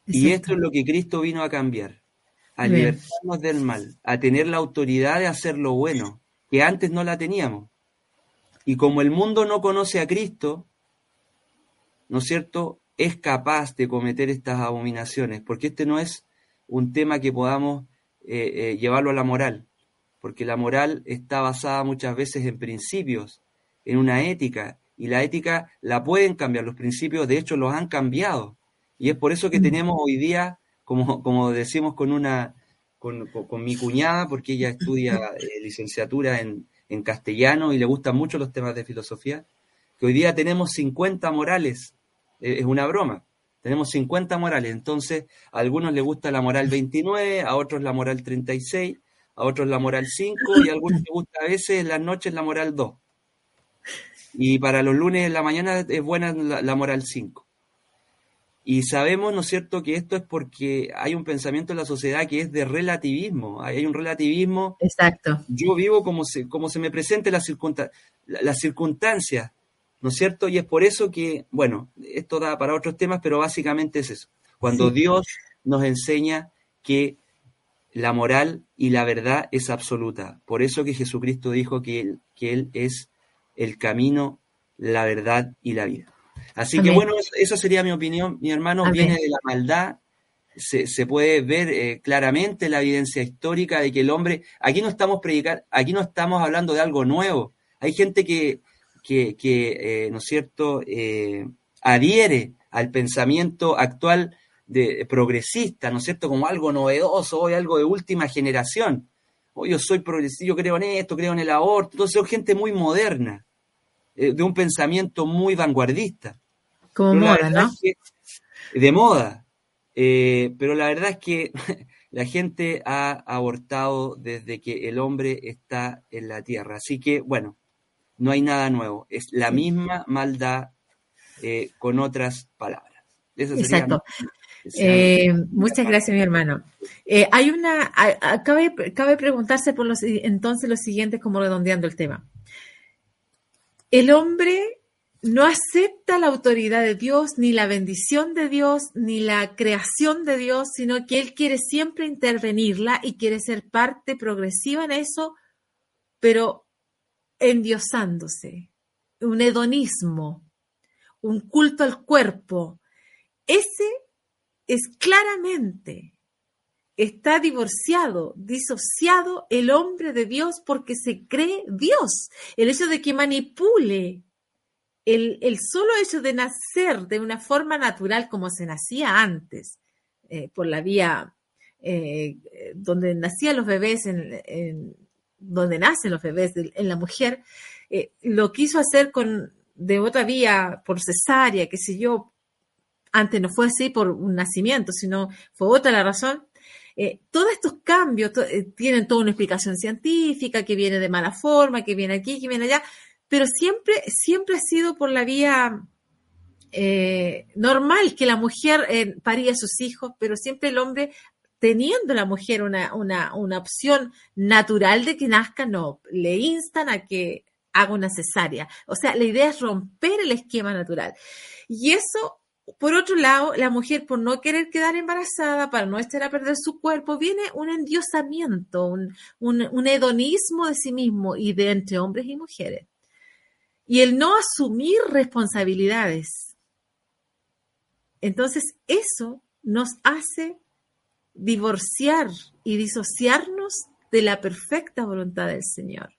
[0.06, 2.02] Y esto es lo que Cristo vino a cambiar,
[2.56, 7.04] a libertarnos del mal, a tener la autoridad de hacer lo bueno, que antes no
[7.04, 7.70] la teníamos.
[8.66, 10.68] Y como el mundo no conoce a Cristo,
[12.10, 16.28] ¿no es cierto?, es capaz de cometer estas abominaciones, porque este no es
[16.68, 17.86] un tema que podamos
[18.22, 19.68] eh, eh, llevarlo a la moral,
[20.24, 23.42] porque la moral está basada muchas veces en principios,
[23.84, 27.90] en una ética, y la ética la pueden cambiar, los principios de hecho los han
[27.90, 28.56] cambiado.
[28.98, 29.64] Y es por eso que mm.
[29.64, 32.56] tenemos hoy día, como, como decimos con una
[33.00, 33.28] con,
[33.66, 38.54] mi cuñada, porque ella estudia eh, licenciatura en, en, castellano y le gustan mucho los
[38.54, 39.46] temas de filosofía,
[40.00, 41.96] que hoy día tenemos 50 morales,
[42.40, 43.26] eh, es una broma,
[43.60, 48.24] tenemos 50 morales, entonces a algunos les gusta la moral 29, a otros la moral
[48.24, 49.00] 36,
[49.36, 52.34] a otros la moral 5 y a algunos les gusta a veces en las noches
[52.34, 52.94] la moral 2.
[54.34, 57.46] Y para los lunes en la mañana es buena la, moral 5.
[58.66, 62.28] Y sabemos, ¿no es cierto?, que esto es porque hay un pensamiento en la sociedad
[62.28, 63.62] que es de relativismo.
[63.62, 64.78] Hay un relativismo.
[64.80, 65.44] Exacto.
[65.50, 67.46] Yo vivo como se, como se me presente las
[68.26, 69.52] la, circunstancias,
[70.00, 70.48] ¿no es cierto?
[70.48, 74.30] Y es por eso que, bueno, esto da para otros temas, pero básicamente es eso.
[74.58, 75.26] Cuando Dios
[75.66, 77.18] nos enseña que
[77.94, 80.42] la moral y la verdad es absoluta.
[80.46, 83.10] Por eso que Jesucristo dijo que que él es
[83.56, 84.40] el camino,
[84.78, 86.14] la verdad y la vida.
[86.56, 89.98] Así que bueno, eso, sería mi opinión, mi hermano, viene de la maldad,
[90.56, 95.20] se, puede ver eh, claramente la evidencia histórica de que el hombre, aquí no estamos
[95.22, 97.54] predicar, aquí no estamos hablando de algo nuevo.
[97.80, 98.62] Hay gente que,
[99.04, 101.48] que, que eh, ¿no es cierto?, eh,
[101.82, 104.36] adhiere al pensamiento actual
[104.74, 106.28] de progresista, ¿no es cierto?
[106.28, 109.10] Como algo novedoso, hoy algo de última generación.
[109.54, 111.92] Hoy yo soy progresista, yo creo en esto, creo en el aborto.
[111.94, 113.46] Entonces, soy gente muy moderna,
[114.16, 116.40] eh, de un pensamiento muy vanguardista.
[116.94, 117.72] Como moda, ¿no?
[118.74, 119.46] de moda.
[119.96, 121.52] Eh, pero la verdad es que
[122.12, 126.78] la gente ha abortado desde que el hombre está en la tierra.
[126.78, 127.58] Así que, bueno,
[128.18, 129.06] no hay nada nuevo.
[129.10, 130.70] Es la misma maldad
[131.42, 133.04] eh, con otras palabras.
[133.36, 134.04] Exacto.
[134.78, 136.64] Eh, muchas gracias, mi hermano.
[137.06, 137.92] Eh, hay una,
[138.46, 142.26] cabe, cabe preguntarse por los, entonces lo siguiente, como redondeando el tema.
[143.92, 144.80] El hombre
[145.22, 150.38] no acepta la autoridad de Dios, ni la bendición de Dios, ni la creación de
[150.38, 155.36] Dios, sino que él quiere siempre intervenirla y quiere ser parte progresiva en eso,
[156.20, 156.68] pero
[157.40, 158.70] endiosándose,
[159.22, 160.44] un hedonismo,
[161.22, 162.82] un culto al cuerpo.
[163.48, 163.90] Ese
[164.68, 166.14] es claramente,
[166.98, 172.30] está divorciado, disociado el hombre de Dios porque se cree Dios.
[172.56, 174.24] El hecho de que manipule
[175.06, 179.80] el, solo hecho de nacer de una forma natural como se nacía antes,
[180.30, 181.36] eh, por la vía
[181.82, 182.38] eh,
[182.76, 184.96] donde nacían los bebés, en,
[185.38, 187.44] donde nacen los bebés en la mujer,
[187.90, 192.33] eh, lo quiso hacer con de otra vía, por cesárea, qué sé yo.
[193.14, 196.46] Antes no fue así por un nacimiento, sino fue otra la razón.
[197.32, 198.32] todos estos cambios
[198.76, 202.66] tienen toda una explicación científica que viene de mala forma, que viene aquí, que viene
[202.66, 202.84] allá,
[203.28, 205.82] pero siempre, siempre ha sido por la vía
[206.72, 211.14] eh, normal que la mujer eh, paría a sus hijos, pero siempre el hombre,
[211.60, 217.06] teniendo la mujer una, una, una opción natural de que nazca, no, le instan a
[217.06, 218.68] que haga una cesárea.
[218.88, 221.14] O sea, la idea es romper el esquema natural.
[221.68, 222.40] Y eso
[222.80, 226.56] por otro lado, la mujer, por no querer quedar embarazada, para no estar a perder
[226.58, 232.00] su cuerpo, viene un endiosamiento, un, un, un, hedonismo de sí mismo y de entre
[232.00, 232.88] hombres y mujeres
[233.86, 236.56] y el no asumir responsabilidades.
[238.22, 240.58] Entonces, eso nos hace
[241.34, 242.30] divorciar
[242.64, 243.74] y disociarnos
[244.12, 246.14] de la perfecta voluntad del Señor.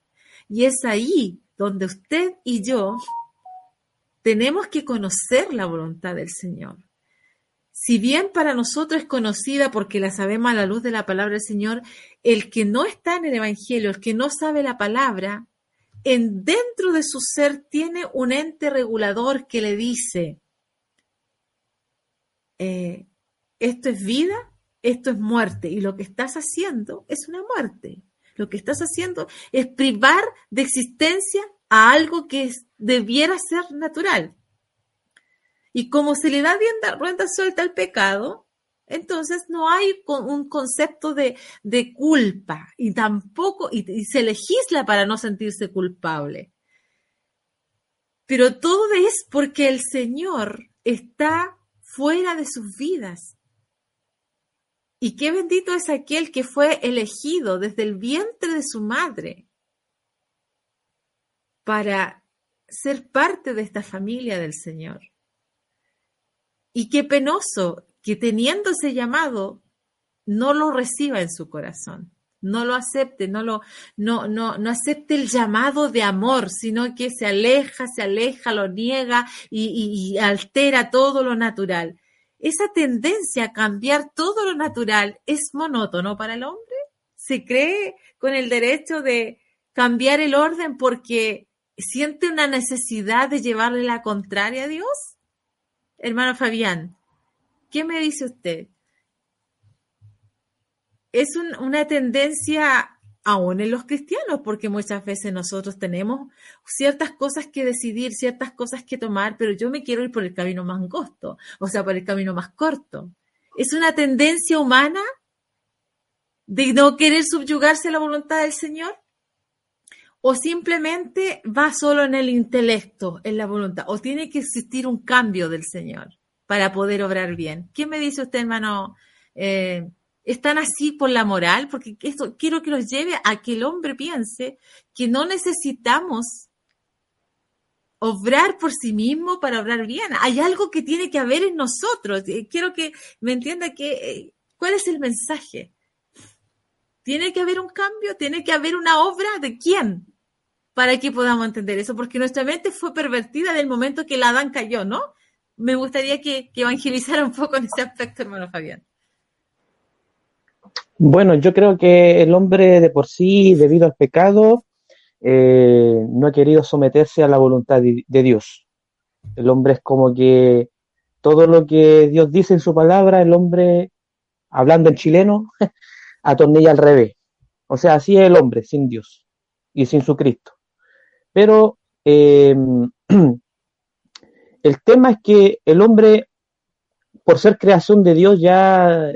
[0.49, 2.97] Y es ahí donde usted y yo
[4.25, 6.79] tenemos que conocer la voluntad del Señor.
[7.70, 11.33] Si bien para nosotros es conocida porque la sabemos a la luz de la palabra
[11.33, 11.83] del Señor,
[12.22, 15.47] el que no está en el Evangelio, el que no sabe la palabra,
[16.05, 20.41] en dentro de su ser tiene un ente regulador que le dice,
[22.59, 23.07] eh,
[23.59, 24.37] esto es vida,
[24.81, 28.03] esto es muerte, y lo que estás haciendo es una muerte.
[28.37, 32.51] Lo que estás haciendo es privar de existencia a algo que
[32.85, 34.37] debiera ser natural.
[35.72, 38.47] Y como se le da rienda suelta al pecado,
[38.87, 41.39] entonces no hay un concepto de,
[41.95, 46.53] culpa y tampoco, y, se legisla para no sentirse culpable.
[48.26, 53.39] Pero todo es porque el Señor está fuera de sus vidas.
[55.01, 59.49] Y qué bendito es aquel que fue elegido desde el vientre de su madre
[61.64, 62.24] para
[62.69, 65.01] ser parte de esta familia del Señor.
[66.73, 69.62] Y qué penoso que teniendo ese llamado,
[70.27, 73.62] no lo reciba en su corazón, no lo acepte, no, lo,
[73.97, 78.69] no, no, no acepte el llamado de amor, sino que se aleja, se aleja, lo
[78.69, 81.99] niega y, y altera todo lo natural.
[82.39, 86.77] Esa tendencia a cambiar todo lo natural es monótono para el hombre.
[87.17, 89.41] Se cree con el derecho de
[89.73, 95.16] cambiar el orden porque siente una necesidad de llevarle la contraria a Dios.
[95.99, 96.97] Hermano Fabián,
[97.75, 98.68] ¿Qué me dice usted?
[101.11, 106.31] Es una tendencia aún en los cristianos, porque muchas veces nosotros tenemos
[106.64, 110.35] ciertas cosas que decidir, ciertas cosas que tomar, pero yo me quiero ir por el
[110.35, 113.11] camino más angosto, o sea, por el camino más corto.
[113.57, 115.03] Es una tendencia humana
[116.47, 118.97] de no querer subyugarse a la voluntad del Señor.
[120.27, 125.03] O simplemente va solo en el intelecto, en la voluntad, o tiene que existir un
[125.05, 127.68] cambio del Señor para poder obrar bien.
[127.75, 128.97] ¿Qué me dice usted, hermano?
[129.35, 129.87] Eh,
[130.25, 131.68] ¿Están así por la moral?
[131.68, 134.57] Porque esto quiero que los lleve a que el hombre piense
[134.95, 136.49] que no necesitamos
[137.99, 140.11] obrar por sí mismo para obrar bien.
[140.20, 142.22] Hay algo que tiene que haber en nosotros.
[142.29, 145.75] Eh, quiero que me entienda que, eh, cuál es el mensaje.
[147.03, 150.14] Tiene que haber un cambio, tiene que haber una obra de quién
[150.75, 154.51] para que podamos entender eso, porque nuestra mente fue pervertida del momento que el Adán
[154.51, 155.14] cayó, ¿no?
[155.57, 158.83] me gustaría que, evangelizara un poco en ese aspecto, hermano Fabián.
[160.99, 164.64] Bueno, yo creo que el hombre de por sí, debido al pecado,
[165.20, 168.66] eh, no ha querido someterse a la voluntad de, Dios.
[169.37, 170.68] El hombre es como que
[171.20, 173.91] todo lo que Dios dice en su palabra, el hombre,
[174.51, 175.51] hablando en chileno,
[176.22, 177.14] atornilla al revés.
[177.66, 179.27] O sea, así es el hombre, sin Dios
[179.72, 180.53] y sin su Cristo.
[181.35, 182.57] Pero eh,
[184.62, 186.28] el tema es que el hombre,
[187.24, 189.12] por ser creación de Dios, ya,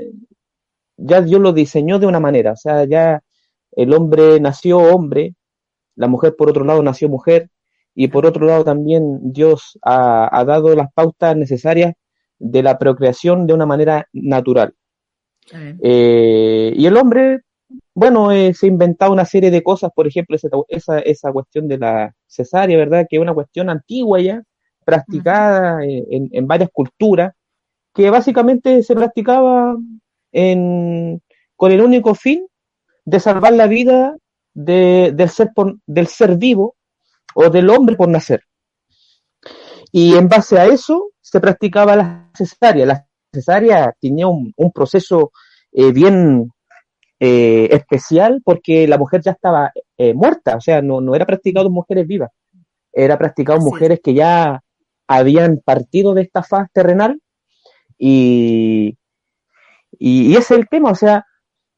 [0.97, 2.51] ya Dios lo diseñó de una manera.
[2.51, 3.23] O sea, ya
[3.71, 5.33] el hombre nació hombre,
[5.95, 7.49] la mujer por otro lado nació mujer,
[7.95, 11.93] y por otro lado también Dios ha, dado las pautas necesarias
[12.37, 14.73] de la procreación de una manera natural.
[15.81, 17.39] Eh, y el hombre,
[17.99, 20.37] bueno, eh, se ha inventado una serie de cosas, por ejemplo,
[20.69, 23.05] esa, esa, cuestión de la cesárea, ¿verdad?
[23.09, 24.41] Que es una cuestión antigua ya,
[24.85, 27.33] practicada en, varias culturas,
[27.93, 29.75] que básicamente se practicaba
[30.31, 32.47] con el único fin
[33.03, 34.15] de salvar la vida
[34.53, 35.49] del, ser
[35.85, 36.77] del ser vivo
[37.35, 38.43] o del hombre por nacer.
[39.91, 42.85] Y en base a eso se practicaba la cesárea.
[42.85, 45.33] La cesárea tenía un, proceso
[45.73, 46.49] eh, bien
[47.19, 51.67] eh, especial porque la mujer ya estaba eh, muerta, o sea, no, no era practicado
[51.67, 52.31] en mujeres vivas,
[52.93, 54.61] era practicado en mujeres que ya
[55.07, 57.19] habían partido de esta faz terrenal
[57.97, 58.97] y,
[59.97, 61.25] y, ese es el tema, o sea,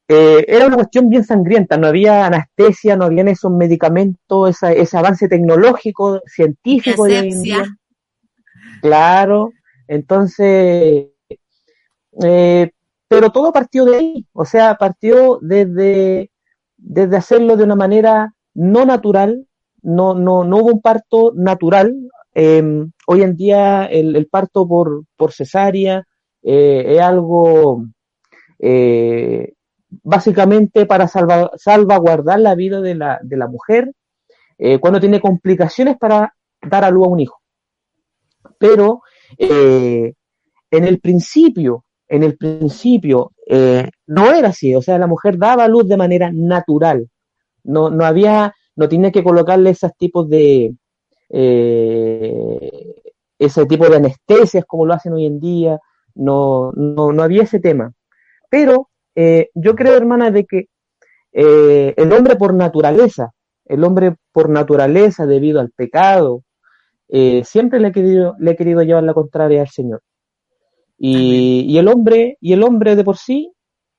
[0.08, 5.30] eh, era una cuestión bien sangrienta, no había anestesia, no habían esos medicamentos, ese avance
[5.30, 7.54] tecnológico, científico de hoy
[8.82, 9.52] Claro,
[9.88, 11.08] entonces,
[12.22, 12.72] eh,
[13.12, 16.32] pero todo partió de ahí, o sea, partió desde,
[16.78, 19.48] desde hacerlo de una manera no natural,
[19.82, 21.96] no, no, no hubo un parto natural,
[22.34, 26.08] Em, hoy en día el, parto por, por cesárea
[26.42, 27.84] eh, es algo
[28.58, 29.54] eh,
[29.90, 33.92] básicamente para salvaguardar la vida de la, de la mujer
[34.58, 37.42] eh, cuando tiene complicaciones para dar a luz a un hijo.
[38.58, 39.02] Pero
[39.38, 40.14] en
[40.70, 43.32] el principio, en el principio
[44.08, 47.10] no era así, o sea, la mujer daba luz de manera natural,
[47.64, 50.74] no, no había, no tenía que colocarle esos tipos de,
[51.30, 52.96] eh,
[53.40, 55.80] ese tipo de anestesias como lo hacen hoy en día,
[56.16, 57.94] no, no, no había ese tema.
[58.50, 60.68] Pero eh, yo creo, hermana, de que
[61.32, 63.32] eh, el hombre por naturaleza,
[63.66, 66.44] el hombre por naturaleza debido al pecado,
[67.44, 70.02] siempre le he, querido, le he querido llevar la contraria al Señor.
[71.04, 73.52] Y, y, el hombre, y el hombre de por sí,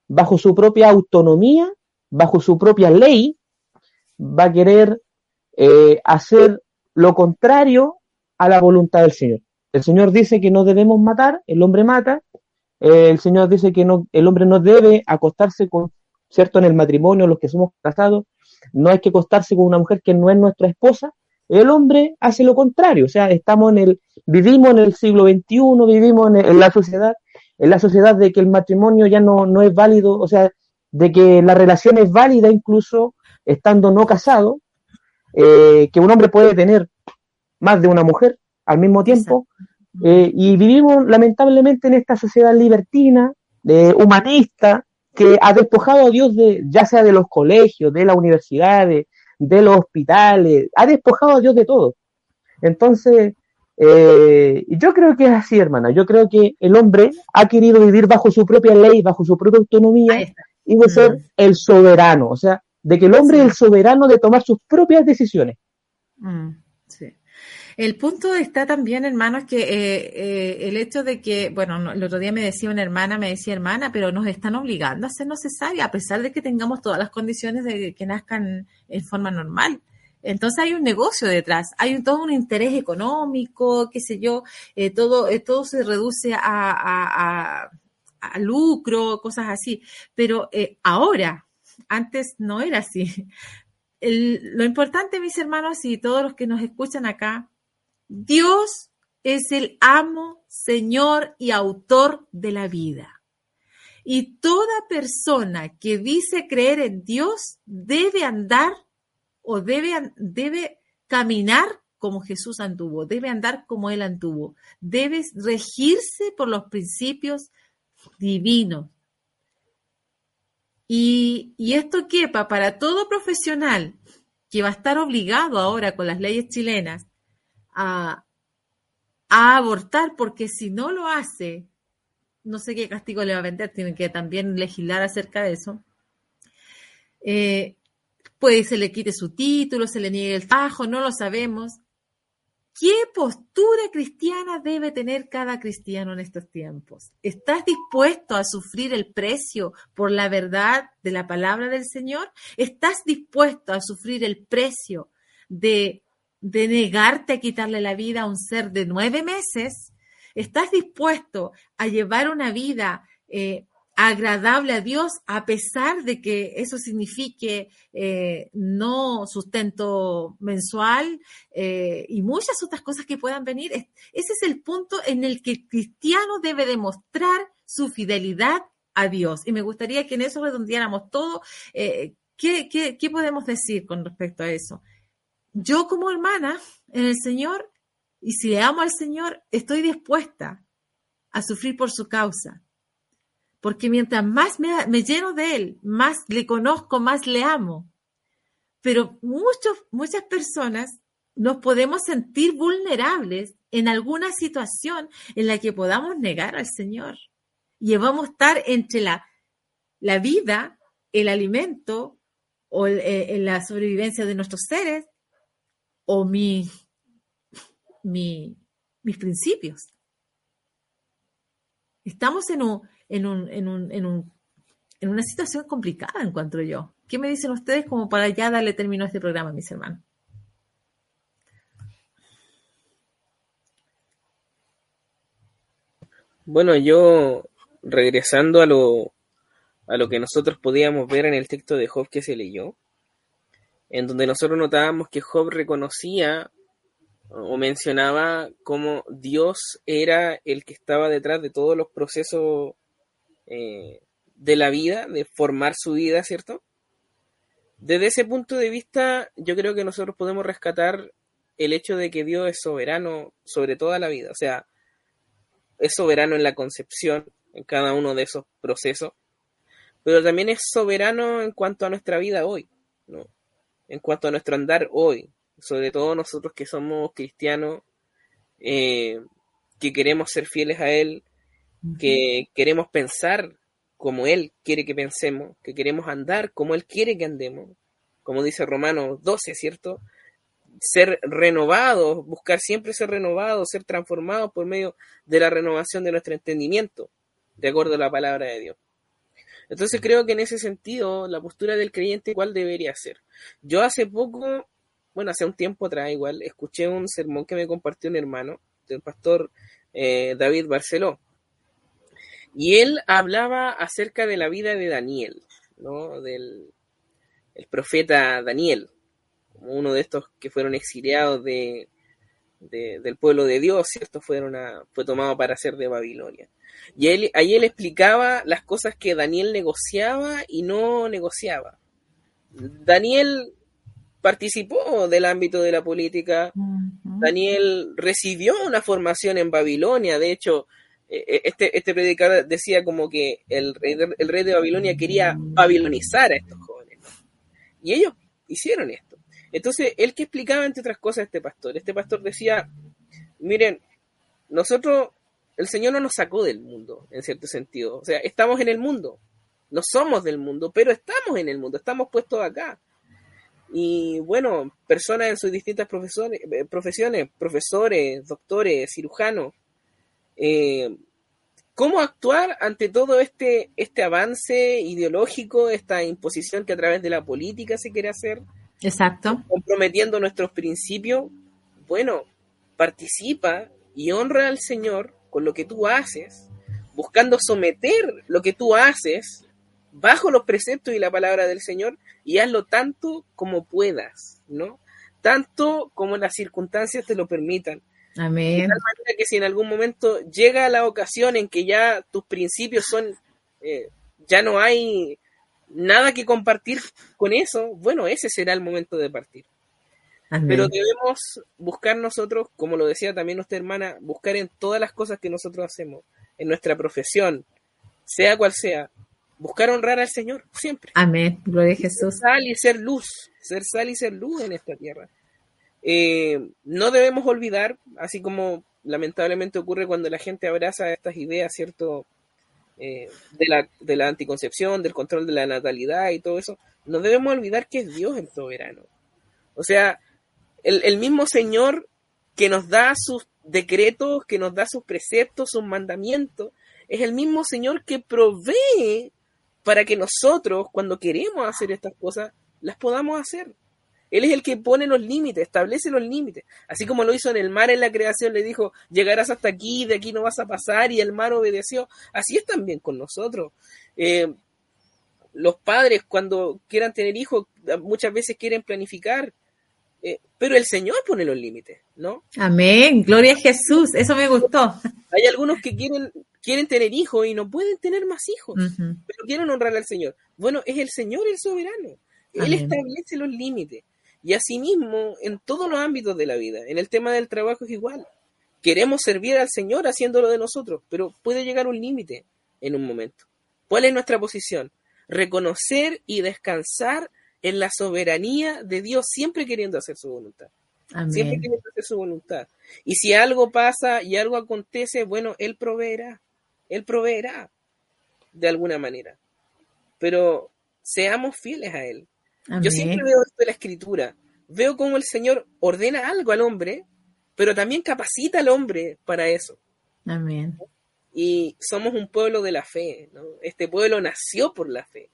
[0.07, 1.69] bajo su propia autonomía,
[2.11, 3.37] bajo su propia ley,
[4.21, 5.03] va a querer
[6.05, 6.63] hacer
[6.95, 7.97] lo contrario
[8.39, 9.41] a la voluntad del Señor.
[9.73, 12.23] El Señor dice que no debemos matar, el hombre mata,
[12.81, 15.93] el Señor dice que no, el hombre no debe acostarse con,
[16.29, 18.25] cierto, en el matrimonio, los que somos casados,
[18.73, 21.13] no hay que acostarse con una mujer que no es nuestra esposa,
[21.53, 25.85] el hombre hace lo contrario, o sea, estamos en el, vivimos en el siglo XXI,
[25.87, 27.13] vivimos en, la sociedad,
[27.59, 30.51] en la sociedad de que el matrimonio ya no, no es válido, o sea,
[30.91, 33.15] de que la relación es válida incluso
[33.45, 34.61] estando no casado,
[35.35, 36.89] eh, que un hombre puede tener
[37.61, 39.47] más de una mujer al mismo tiempo.
[40.03, 43.31] Eh, y vivimos lamentablemente en esta sociedad libertina,
[43.63, 48.89] humanista, que ha despojado a Dios de, ya sea de los colegios, de las universidades,
[48.89, 49.07] de
[49.49, 51.95] los hospitales, ha despojado a Dios de todo.
[52.61, 53.35] Entonces,
[53.77, 55.91] eh, yo creo que es así, hermana.
[55.91, 59.59] Yo creo que el hombre ha querido vivir bajo su propia ley, bajo su propia
[59.59, 60.33] autonomía
[60.65, 62.29] y de ser el soberano.
[62.29, 65.57] O sea, de que el hombre es el soberano de tomar sus propias decisiones.
[66.19, 66.51] Mm,
[66.87, 67.13] sí.
[67.77, 72.19] El punto está también, hermanos, que eh, eh, el hecho de que, bueno, el otro
[72.19, 75.87] día me decía una hermana, me decía hermana, pero nos están obligando a ser cesárea,
[75.87, 79.81] a pesar de que tengamos todas las condiciones de que nazcan en forma normal.
[80.23, 84.45] Entonces hay un negocio detrás, hay todo un interés económico, qué sé yo,
[84.77, 87.71] eh, todo, todo se reduce a,
[88.21, 89.83] a, lucro, cosas así.
[90.15, 90.49] Pero
[90.83, 91.47] ahora,
[91.89, 93.27] antes no era así.
[94.03, 97.51] Lo importante, mis hermanos y todos los que nos escuchan acá,
[98.09, 98.91] Dios
[99.23, 103.23] es el amo, Señor y autor de la vida.
[104.05, 108.73] Y toda persona que dice creer en Dios debe andar
[109.43, 116.49] o debe, debe caminar como Jesús anduvo, debe andar como Él anduvo, debe regirse por
[116.49, 117.53] los principios
[118.19, 118.91] divinos,
[120.89, 123.95] y, esto quepa para todo profesional
[124.51, 127.07] que va a estar obligado ahora con las leyes chilenas
[127.75, 128.25] a,
[129.29, 131.67] abortar, porque si no lo hace,
[132.45, 135.83] no sé qué castigo le va a vender, tienen que también legislar acerca de eso.
[137.25, 137.77] Eh,
[138.39, 141.79] puede se le quite su título, se le niegue el trabajo, no lo sabemos.
[142.79, 147.13] ¿Qué postura cristiana debe tener cada cristiano en estos tiempos?
[147.23, 152.31] ¿Estás dispuesto a sufrir el precio por la verdad de la palabra del Señor?
[152.57, 155.11] ¿Estás dispuesto a sufrir el precio
[155.49, 156.03] de,
[156.41, 159.93] de negarte a quitarle la vida a un ser de nueve meses?
[160.35, 163.67] ¿Estás dispuesto a llevar una vida eh,
[164.09, 171.21] agradable a Dios a pesar de que eso signifique eh, no sustento mensual
[171.55, 173.71] eh, y muchas otras cosas que puedan venir.
[173.73, 178.63] Ese es el punto en el que el cristiano debe demostrar su fidelidad
[178.95, 179.43] a Dios.
[179.47, 181.41] Y me gustaría que en eso redondeáramos todo.
[181.73, 184.83] Eh, ¿qué, qué, qué podemos decir con respecto a eso?
[185.53, 186.59] Yo como hermana
[186.89, 187.71] en el Señor,
[188.21, 190.65] y si le amo al Señor, estoy dispuesta
[191.31, 192.65] a sufrir por su causa
[193.63, 197.89] porque mientras más me, lleno de Él, más le conozco, más le amo.
[198.81, 200.99] Pero muchas personas
[201.37, 207.17] nos podemos sentir vulnerables en alguna situación en la que podamos negar al Señor.
[207.79, 209.25] Y vamos a estar entre la,
[210.01, 210.77] la vida,
[211.13, 212.19] el alimento
[212.69, 215.05] o eh, la sobrevivencia de nuestros seres
[216.05, 216.69] o mi,
[218.03, 218.57] mi,
[219.05, 219.95] mis principios.
[222.05, 222.83] Estamos en un,
[223.13, 224.33] en, un, en, un, en, un,
[225.01, 226.95] en una situación complicada, encuentro yo.
[227.07, 230.01] ¿Qué me dicen ustedes como para ya darle término a este programa, mis hermanos?
[236.47, 237.45] Bueno, yo
[237.83, 239.13] regresando a lo,
[239.89, 242.77] a lo que nosotros podíamos ver en el texto de Job que se leyó,
[243.91, 246.51] en donde nosotros notábamos que Job reconocía
[247.29, 252.73] o mencionaba cómo Dios era el que estaba detrás de todos los procesos
[253.55, 254.01] eh,
[254.35, 256.63] de la vida, de formar su vida, ¿cierto?
[257.77, 261.13] Desde ese punto de vista, yo creo que nosotros podemos rescatar
[261.59, 264.67] el hecho de que Dios es soberano sobre toda la vida, o sea,
[265.79, 269.13] es soberano en la concepción, en cada uno de esos procesos,
[270.03, 272.71] pero también es soberano en cuanto a nuestra vida hoy,
[273.07, 273.27] ¿no?
[273.87, 277.83] En cuanto a nuestro andar hoy, sobre todo nosotros que somos cristianos,
[278.61, 279.21] eh,
[279.79, 281.23] que queremos ser fieles a Él,
[281.99, 283.57] que queremos pensar
[283.97, 287.71] como Él quiere que pensemos, que queremos andar como Él quiere que andemos,
[288.23, 290.01] como dice Romanos 12, ¿cierto?
[290.81, 294.97] Ser renovados, buscar siempre ser renovados, ser transformados por medio
[295.27, 297.11] de la renovación de nuestro entendimiento,
[297.57, 298.77] de acuerdo a la palabra de Dios.
[299.69, 303.19] Entonces creo que en ese sentido la postura del creyente igual debería ser.
[303.61, 304.67] Yo hace poco,
[305.15, 309.01] bueno, hace un tiempo atrás igual, escuché un sermón que me compartió un hermano del
[309.01, 309.51] pastor
[309.93, 311.21] eh, David Barceló
[312.55, 315.43] y él hablaba acerca de la vida de Daniel,
[315.79, 316.21] ¿no?
[316.21, 316.73] Del
[317.55, 318.89] el profeta Daniel,
[319.53, 321.89] como uno de estos que fueron exiliados de,
[322.61, 324.21] del pueblo de Dios, ¿cierto?
[324.21, 324.55] Fueron
[324.93, 326.49] fue tomado para ser de Babilonia.
[326.97, 331.79] Y él, ahí él explicaba las cosas que Daniel negociaba y no negociaba.
[332.51, 333.53] Daniel
[334.21, 336.53] participó del ámbito de la política.
[336.55, 340.19] Daniel recibió una formación en Babilonia.
[340.19, 340.67] De hecho,
[341.15, 346.33] este, este predicador decía como que el rey, de, el rey de Babilonia quería babilonizar
[346.33, 346.99] a estos jóvenes.
[347.83, 348.15] Y ellos
[348.47, 349.19] hicieron esto.
[349.53, 352.71] Entonces, él que explicaba, entre otras cosas, a este pastor, este pastor decía,
[353.39, 353.81] miren,
[354.49, 355.11] nosotros,
[355.59, 357.99] el Señor no nos sacó del mundo, en cierto sentido.
[357.99, 359.19] O sea, estamos en el mundo.
[359.71, 362.81] No somos del mundo, pero estamos en el mundo, estamos puestos acá.
[363.73, 369.55] Y bueno, personas en sus distintas eh, profesiones profesores, doctores, cirujanos,
[370.45, 370.97] eh,
[371.75, 377.25] ¿Cómo actuar ante todo este, este avance ideológico, esta imposición que a través de la
[377.25, 378.43] política se quiere hacer?
[378.83, 379.43] Exacto.
[379.49, 381.31] Comprometiendo nuestros principios.
[381.87, 382.25] Bueno,
[382.77, 386.49] participa y honra al Señor con lo que tú haces,
[386.95, 389.47] buscando someter lo que tú haces
[389.93, 394.81] bajo los preceptos y la palabra del Señor y hazlo tanto como puedas, ¿no?
[395.21, 397.81] Tanto como las circunstancias te lo permitan.
[398.17, 398.63] Amén.
[398.63, 402.25] De tal manera que si en algún momento llega la ocasión en que ya tus
[402.25, 403.17] principios son,
[403.61, 403.89] eh,
[404.27, 405.19] ya no hay
[405.69, 406.81] nada que compartir
[407.17, 409.45] con eso, bueno, ese será el momento de partir.
[410.49, 411.19] Pero debemos
[411.59, 415.67] buscar nosotros, como lo decía también nuestra hermana, buscar en todas las cosas que nosotros
[415.67, 416.05] hacemos,
[416.39, 417.45] en nuestra profesión,
[418.07, 418.91] sea cual sea,
[419.37, 420.93] buscar honrar al Señor siempre.
[420.95, 422.15] Amén, gloria a Jesús.
[422.15, 423.05] Ser sal y ser luz,
[423.43, 425.07] ser sal y ser luz en esta tierra.
[425.83, 432.07] Eh, no debemos olvidar, así como lamentablemente ocurre cuando la gente abraza estas ideas, ¿cierto?
[432.79, 437.01] Eh, de, la, de la anticoncepción, del control de la natalidad y todo eso, no
[437.01, 438.83] debemos olvidar que es Dios el soberano.
[439.55, 440.01] O sea,
[440.65, 441.89] el, el mismo Señor
[442.35, 446.53] que nos da sus decretos, que nos da sus preceptos, sus mandamientos,
[446.89, 449.13] es el mismo Señor que provee
[449.63, 453.55] para que nosotros, cuando queremos hacer estas cosas, las podamos hacer.
[454.13, 456.45] Él es el que pone los límites, establece los límites.
[456.69, 459.87] Así como lo hizo en el mar en la creación, le dijo, llegarás hasta aquí,
[459.87, 461.89] de aquí no vas a pasar, y el mar obedeció.
[462.13, 463.53] Así es también con nosotros.
[463.97, 464.31] Eh,
[465.33, 467.47] los padres, cuando quieran tener hijos,
[467.81, 469.33] muchas veces quieren planificar,
[470.03, 472.23] eh, pero el Señor pone los límites, ¿no?
[472.37, 474.75] Amén, gloria a Jesús, eso me gustó.
[475.11, 476.13] Hay algunos que quieren,
[476.43, 480.17] quieren tener hijos y no pueden tener más hijos, pero quieren honrar al Señor.
[480.37, 481.97] Bueno, es el Señor el soberano.
[482.35, 483.85] Él establece los límites.
[484.23, 487.71] Y asimismo, en todos los ámbitos de la vida, en el tema del trabajo es
[487.71, 488.07] igual.
[488.61, 492.25] Queremos servir al Señor haciéndolo de nosotros, pero puede llegar un límite
[492.61, 493.25] en un momento.
[493.67, 494.71] ¿Cuál es nuestra posición?
[495.09, 497.11] Reconocer y descansar
[497.43, 500.49] en la soberanía de Dios, siempre queriendo hacer su voluntad.
[501.11, 502.47] Siempre queriendo hacer su voluntad.
[502.85, 506.21] Y si algo pasa y algo acontece, bueno, Él proveerá.
[506.69, 507.51] Él proveerá
[508.33, 509.19] de alguna manera.
[509.99, 510.51] Pero
[510.83, 512.07] seamos fieles a Él.
[512.49, 514.17] Yo siempre veo esto en la escritura.
[514.49, 516.85] Veo cómo el Señor ordena algo al hombre,
[517.35, 519.59] pero también capacita al hombre para eso.
[520.07, 520.59] Amén.
[521.15, 523.11] Y somos un pueblo de la fe.
[523.43, 525.11] Este pueblo nació por la fe.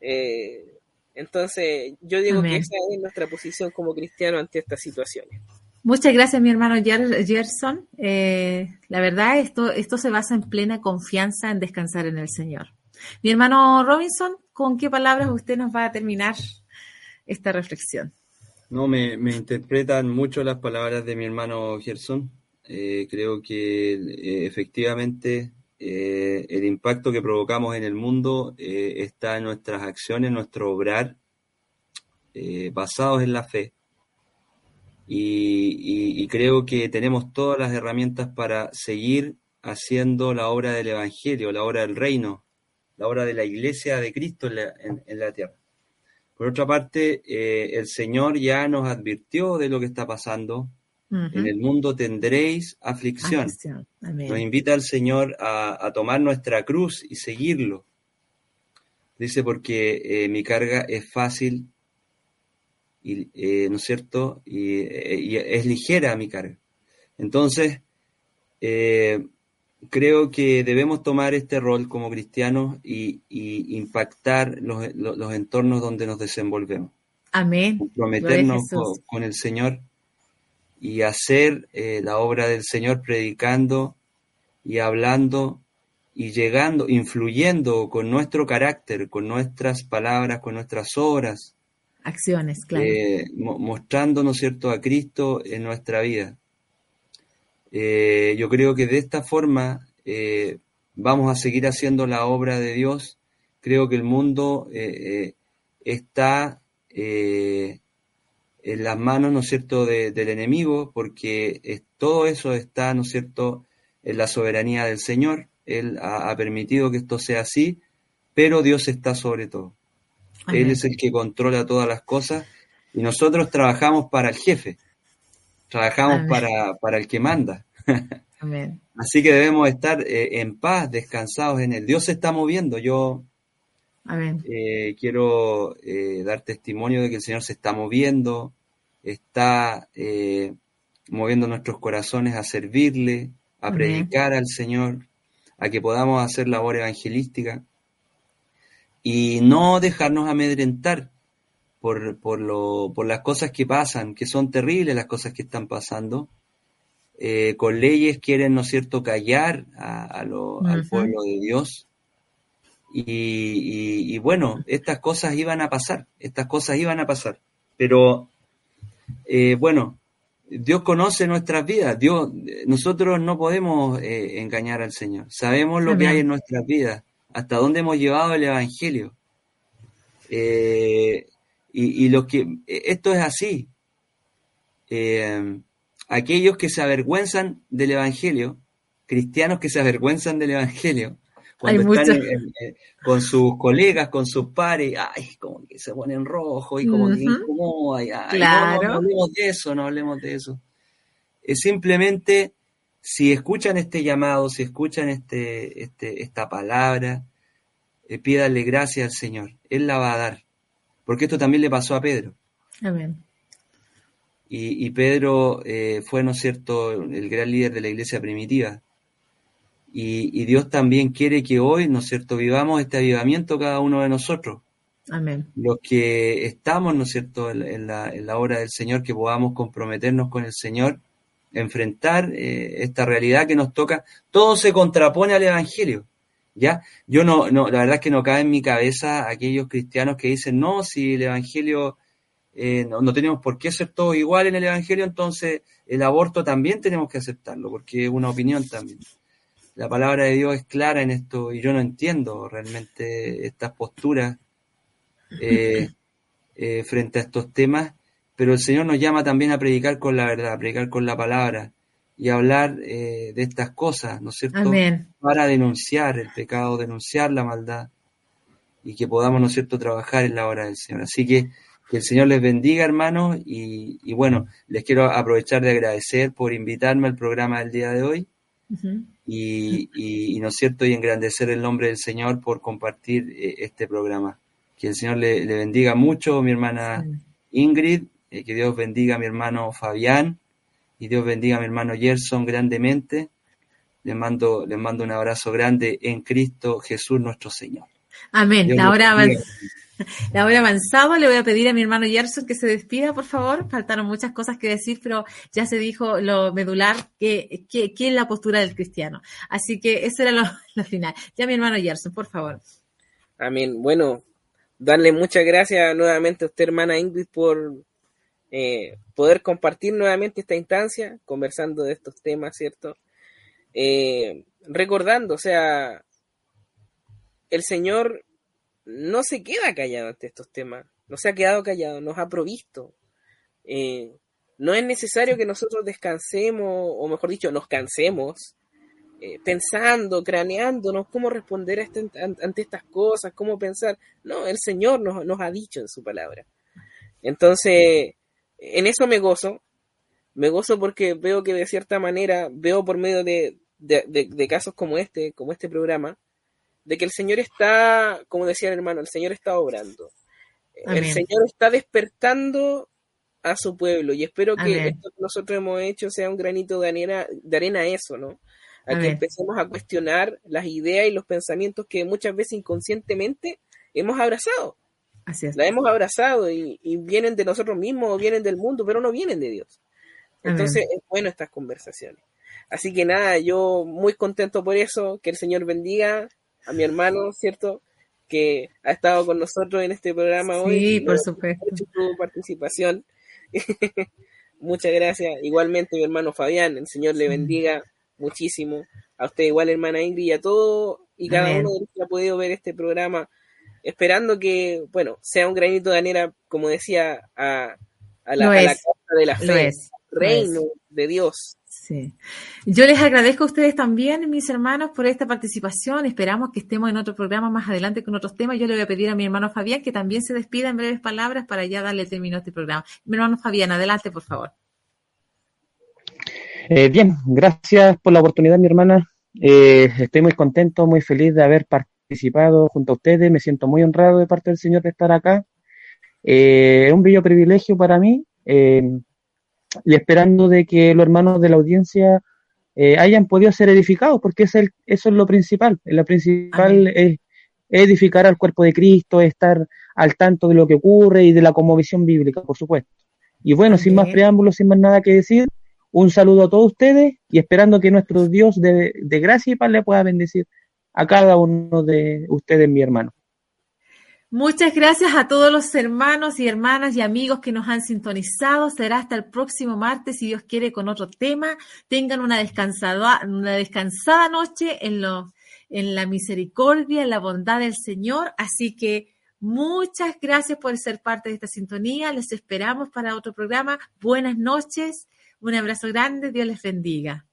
[0.00, 0.78] Eh,
[1.14, 5.40] entonces, yo digo que esa es nuestra posición como cristiano ante estas situaciones.
[5.82, 7.88] Muchas gracias, mi hermano Gerson.
[7.96, 12.74] Eh, la verdad, esto, esto se basa en plena confianza en descansar en el Señor.
[13.22, 16.34] Mi hermano Robinson, ¿con qué palabras usted nos va a terminar
[17.26, 18.14] esta reflexión?
[18.70, 22.30] No, me, interpretan mucho las palabras de mi hermano Gerson.
[22.64, 29.44] Eh, creo que eh, efectivamente eh, el impacto que provocamos en el mundo está en
[29.44, 31.16] nuestras acciones, en nuestro obrar,
[32.72, 33.74] basados en la fe.
[35.06, 41.62] y, creo que tenemos todas las herramientas para seguir haciendo la obra del Evangelio, la
[41.62, 42.45] obra del reino,
[42.96, 45.54] la obra de la iglesia de Cristo en la, tierra.
[46.36, 50.68] Por otra parte, eh, el Señor ya nos advirtió de lo que está pasando.
[51.08, 53.46] En el mundo tendréis aflicción.
[54.00, 57.84] Nos invita el Señor a, tomar nuestra cruz y seguirlo.
[59.16, 61.68] Dice porque eh, mi carga es fácil,
[63.02, 64.42] y, eh, ¿no es cierto?
[64.44, 66.58] Y, y, es ligera mi carga.
[67.18, 67.80] Entonces,
[69.90, 74.84] creo que debemos tomar este rol como cristianos y, impactar los,
[75.32, 76.90] entornos donde nos desenvolvemos.
[77.32, 77.78] Amén.
[77.78, 78.62] Comprometernos
[79.06, 79.80] con, el Señor
[80.80, 83.96] y hacer eh, la obra del Señor predicando
[84.64, 85.60] y hablando
[86.14, 91.54] y llegando, influyendo con nuestro carácter, con nuestras palabras, con nuestras obras.
[92.02, 92.84] Acciones, claro.
[92.86, 96.38] Eh, mostrándonos, ¿cierto?, a Cristo en nuestra vida.
[97.70, 100.58] Eh, yo creo que de esta forma eh,
[100.94, 103.18] vamos a seguir haciendo la obra de Dios.
[103.60, 105.34] Creo que el mundo eh,
[105.84, 107.80] está en
[108.62, 113.66] las manos, ¿no es cierto?, del enemigo, porque todo eso está, ¿no es cierto?,
[114.02, 115.48] en la soberanía del Señor.
[115.66, 117.80] Él ha, permitido que esto sea así,
[118.34, 119.74] pero Dios está sobre todo.
[120.52, 122.46] Él es el que controla todas las cosas
[122.94, 124.78] y nosotros trabajamos para el jefe,
[125.68, 127.64] trabajamos para, para el que manda.
[128.96, 131.86] Así que debemos estar eh, en paz, descansados en Él.
[131.86, 132.78] Dios se está moviendo.
[132.78, 133.24] Yo
[134.44, 138.52] eh, quiero eh, dar testimonio de que el Señor se está moviendo,
[139.02, 139.88] está
[141.08, 143.30] moviendo nuestros corazones a servirle,
[143.60, 145.06] a predicar al Señor,
[145.58, 147.62] a que podamos hacer labor evangelística
[149.02, 151.10] y no dejarnos amedrentar
[151.80, 155.68] por, por, lo, por las cosas que pasan, que son terribles las cosas que están
[155.68, 156.28] pasando,
[157.18, 161.86] eh, con leyes quieren, ¿no es cierto?, callar al pueblo de Dios.
[162.92, 167.40] Y, bueno, estas cosas iban a pasar, estas cosas iban a pasar.
[167.76, 168.28] Pero,
[169.26, 169.98] eh, bueno,
[170.48, 172.30] Dios conoce nuestras vidas, Dios,
[172.66, 175.26] nosotros no podemos eh, engañar al Señor.
[175.28, 179.14] Sabemos lo que hay en nuestras vidas, hasta dónde hemos llevado el Evangelio.
[181.82, 183.68] Y, y, lo que, esto es así
[186.08, 188.58] aquellos que se avergüenzan del Evangelio,
[189.06, 191.18] cristianos que se avergüenzan del Evangelio,
[191.58, 192.20] cuando están
[193.02, 197.22] con sus colegas, con sus pares, ay, como que se ponen rojo y como que
[197.22, 200.60] incomoda, no, hablemos de eso, no hablemos de eso.
[201.42, 202.52] Es simplemente
[203.00, 207.24] si escuchan este llamado, si escuchan este, este, esta palabra,
[208.08, 209.52] eh, pídale gracias al Señor.
[209.70, 210.45] Él la va a dar.
[211.06, 212.34] Porque esto también le pasó a Pedro.
[212.82, 213.16] Amén.
[214.48, 218.80] Y, Pedro eh, fue, ¿no es cierto?, el gran líder de la iglesia primitiva.
[219.92, 224.08] Y, Dios también quiere que hoy, ¿no es cierto?, vivamos este avivamiento cada uno de
[224.08, 224.62] nosotros.
[225.08, 225.48] Amén.
[225.56, 229.52] Los que estamos, ¿no es cierto?, en, la, en la obra del Señor, que podamos
[229.52, 231.00] comprometernos con el Señor,
[231.52, 234.04] enfrentar eh, esta realidad que nos toca.
[234.30, 236.04] Todo se contrapone al Evangelio.
[236.58, 236.80] ¿Ya?
[237.06, 240.28] Yo no, no, la verdad es que no cabe en mi cabeza aquellos cristianos que
[240.28, 241.98] dicen, no, si el Evangelio
[242.54, 246.80] eh, no, tenemos por qué ser todos igual en el Evangelio, entonces el aborto también
[246.80, 248.98] tenemos que aceptarlo, porque es una opinión también.
[249.74, 254.38] La palabra de Dios es clara en esto y yo no entiendo realmente estas posturas
[255.38, 255.90] eh,
[256.56, 257.92] eh, frente a estos temas,
[258.34, 261.14] pero el Señor nos llama también a predicar con la verdad, a predicar con la
[261.14, 261.74] palabra
[262.16, 264.70] y hablar de estas cosas, ¿no es cierto?
[265.20, 267.88] Para denunciar el pecado, denunciar la maldad
[268.82, 271.02] y que podamos, ¿no es cierto?, trabajar en la obra del Señor.
[271.02, 271.50] Así que
[271.88, 277.08] que el Señor les bendiga, hermanos, y, bueno, les quiero aprovechar de agradecer por invitarme
[277.08, 278.26] al programa del día de hoy.
[279.26, 280.84] y, ¿no es cierto?
[280.84, 284.38] Y engrandecer el nombre del Señor por compartir eh, este programa.
[284.76, 287.04] Que el Señor le, bendiga mucho, mi hermana
[287.52, 290.38] Ingrid, eh, que Dios bendiga a mi hermano Fabián,
[290.98, 293.30] y Dios bendiga a mi hermano Gerson grandemente.
[294.02, 297.88] Les mando, les mando un abrazo grande en Cristo Jesús nuestro Señor.
[298.32, 298.78] Amén.
[298.80, 299.16] Ahora
[300.32, 303.24] la hora avanzado, le voy a pedir a mi hermano Gerson que se despida, por
[303.24, 303.68] favor.
[303.68, 308.28] Faltaron muchas cosas que decir, pero ya se dijo lo medular, que, que, es la
[308.28, 309.22] postura del cristiano.
[309.48, 310.32] Así que eso era
[310.74, 311.14] lo, final.
[311.36, 312.60] Ya mi hermano Gerson, por favor.
[313.38, 313.82] Amén.
[313.82, 314.22] Bueno,
[314.78, 317.74] darle muchas gracias nuevamente a usted, hermana Ingrid, por
[318.50, 322.96] eh, poder compartir nuevamente esta instancia, conversando de estos temas, ¿cierto?
[323.74, 326.04] Eh, recordando, o sea,
[327.50, 328.24] el Señor
[328.84, 332.94] no se queda callado ante estos temas, no se ha quedado callado, nos ha provisto.
[333.64, 334.16] Eh,
[334.58, 338.54] no es necesario que nosotros descansemos, o mejor dicho, nos cansemos,
[339.20, 343.98] eh, pensando, craneándonos cómo responder este, ante estas cosas, cómo pensar.
[344.24, 346.46] No, el Señor nos, nos, ha dicho en su palabra.
[347.22, 348.14] Entonces,
[348.58, 349.62] en eso me gozo,
[350.34, 354.98] me gozo porque veo que de cierta manera, veo por medio de, de casos como
[354.98, 356.18] este, como este programa,
[356.86, 360.10] de que el Señor está, como decía el hermano, el Señor está obrando.
[360.72, 362.88] El Señor está despertando
[363.42, 366.88] a su pueblo y espero que esto que nosotros hemos hecho sea un granito de
[366.88, 368.40] arena, de arena a eso, ¿no?
[368.86, 373.58] A que empecemos a cuestionar las ideas y los pensamientos que muchas veces inconscientemente
[373.94, 374.76] hemos abrazado.
[375.26, 375.56] Así es.
[375.56, 379.40] La hemos abrazado y, vienen de nosotros mismos o vienen del mundo, pero no vienen
[379.40, 379.80] de Dios.
[380.42, 382.22] Entonces es bueno estas conversaciones.
[382.70, 386.28] Así que nada, yo muy contento por eso, que el Señor bendiga
[386.64, 387.82] a mi hermano, ¿cierto?
[388.28, 390.78] Que ha estado con nosotros en este programa hoy.
[390.78, 391.66] Sí, por supuesto.
[391.76, 393.04] Su participación.
[394.60, 395.34] Muchas gracias.
[395.42, 397.82] Igualmente, mi hermano Fabián, el Señor le bendiga
[398.18, 398.86] muchísimo.
[399.18, 402.06] A usted, igual, hermana Ingrid, y a todo y cada uno de los que ha
[402.06, 403.28] podido ver este programa,
[403.86, 407.76] esperando que, bueno, sea un granito de anera, como decía, a,
[408.24, 408.80] la, casa
[409.16, 409.70] de la fe,
[410.10, 411.56] reino de Dios.
[411.66, 412.12] Sí.
[412.64, 416.04] Yo les agradezco a ustedes también, mis hermanos, por esta participación.
[416.04, 418.58] Esperamos que estemos en otro programa más adelante con otros temas.
[418.58, 420.98] Yo le voy a pedir a mi hermano Fabián que también se despida en breves
[420.98, 422.84] palabras para ya darle término a este programa.
[423.04, 424.50] Mi hermano Fabián, adelante, por favor.
[426.68, 429.08] Eh, bien, gracias por la oportunidad, mi hermana.
[429.40, 431.95] Eh, estoy muy contento, muy feliz de haber participado
[432.72, 433.30] junto a ustedes.
[433.30, 435.44] Me siento muy honrado de parte del Señor de estar acá.
[436.22, 438.24] Eh, es un bello privilegio para mí
[439.84, 442.22] y esperando de que los hermanos de la audiencia
[442.74, 445.78] eh, hayan podido ser edificados, porque es el, eso es lo principal.
[445.84, 447.18] La principal es,
[447.68, 451.52] edificar al cuerpo de Cristo, estar al tanto de lo que ocurre y de la
[451.52, 452.90] conmovisión bíblica, por supuesto.
[453.42, 455.46] Y bueno, sin más preámbulos, sin más nada que decir,
[455.90, 459.70] un saludo a todos ustedes y esperando que nuestro Dios de, de gracia y paz
[459.70, 460.46] le pueda bendecir
[460.96, 463.12] a cada uno de ustedes, mi hermano.
[464.30, 468.70] Muchas gracias a todos los hermanos y hermanas y amigos que nos han sintonizado.
[468.70, 471.56] Será hasta el próximo martes, si Dios quiere, con otro tema.
[471.86, 475.32] Tengan una descansada, una descansada noche en, lo,
[475.68, 478.32] en la misericordia, en la bondad del Señor.
[478.36, 482.12] Así que muchas gracias por ser parte de esta sintonía.
[482.12, 483.78] Les esperamos para otro programa.
[484.00, 485.08] Buenas noches.
[485.40, 486.32] Un abrazo grande.
[486.32, 487.26] Dios les bendiga.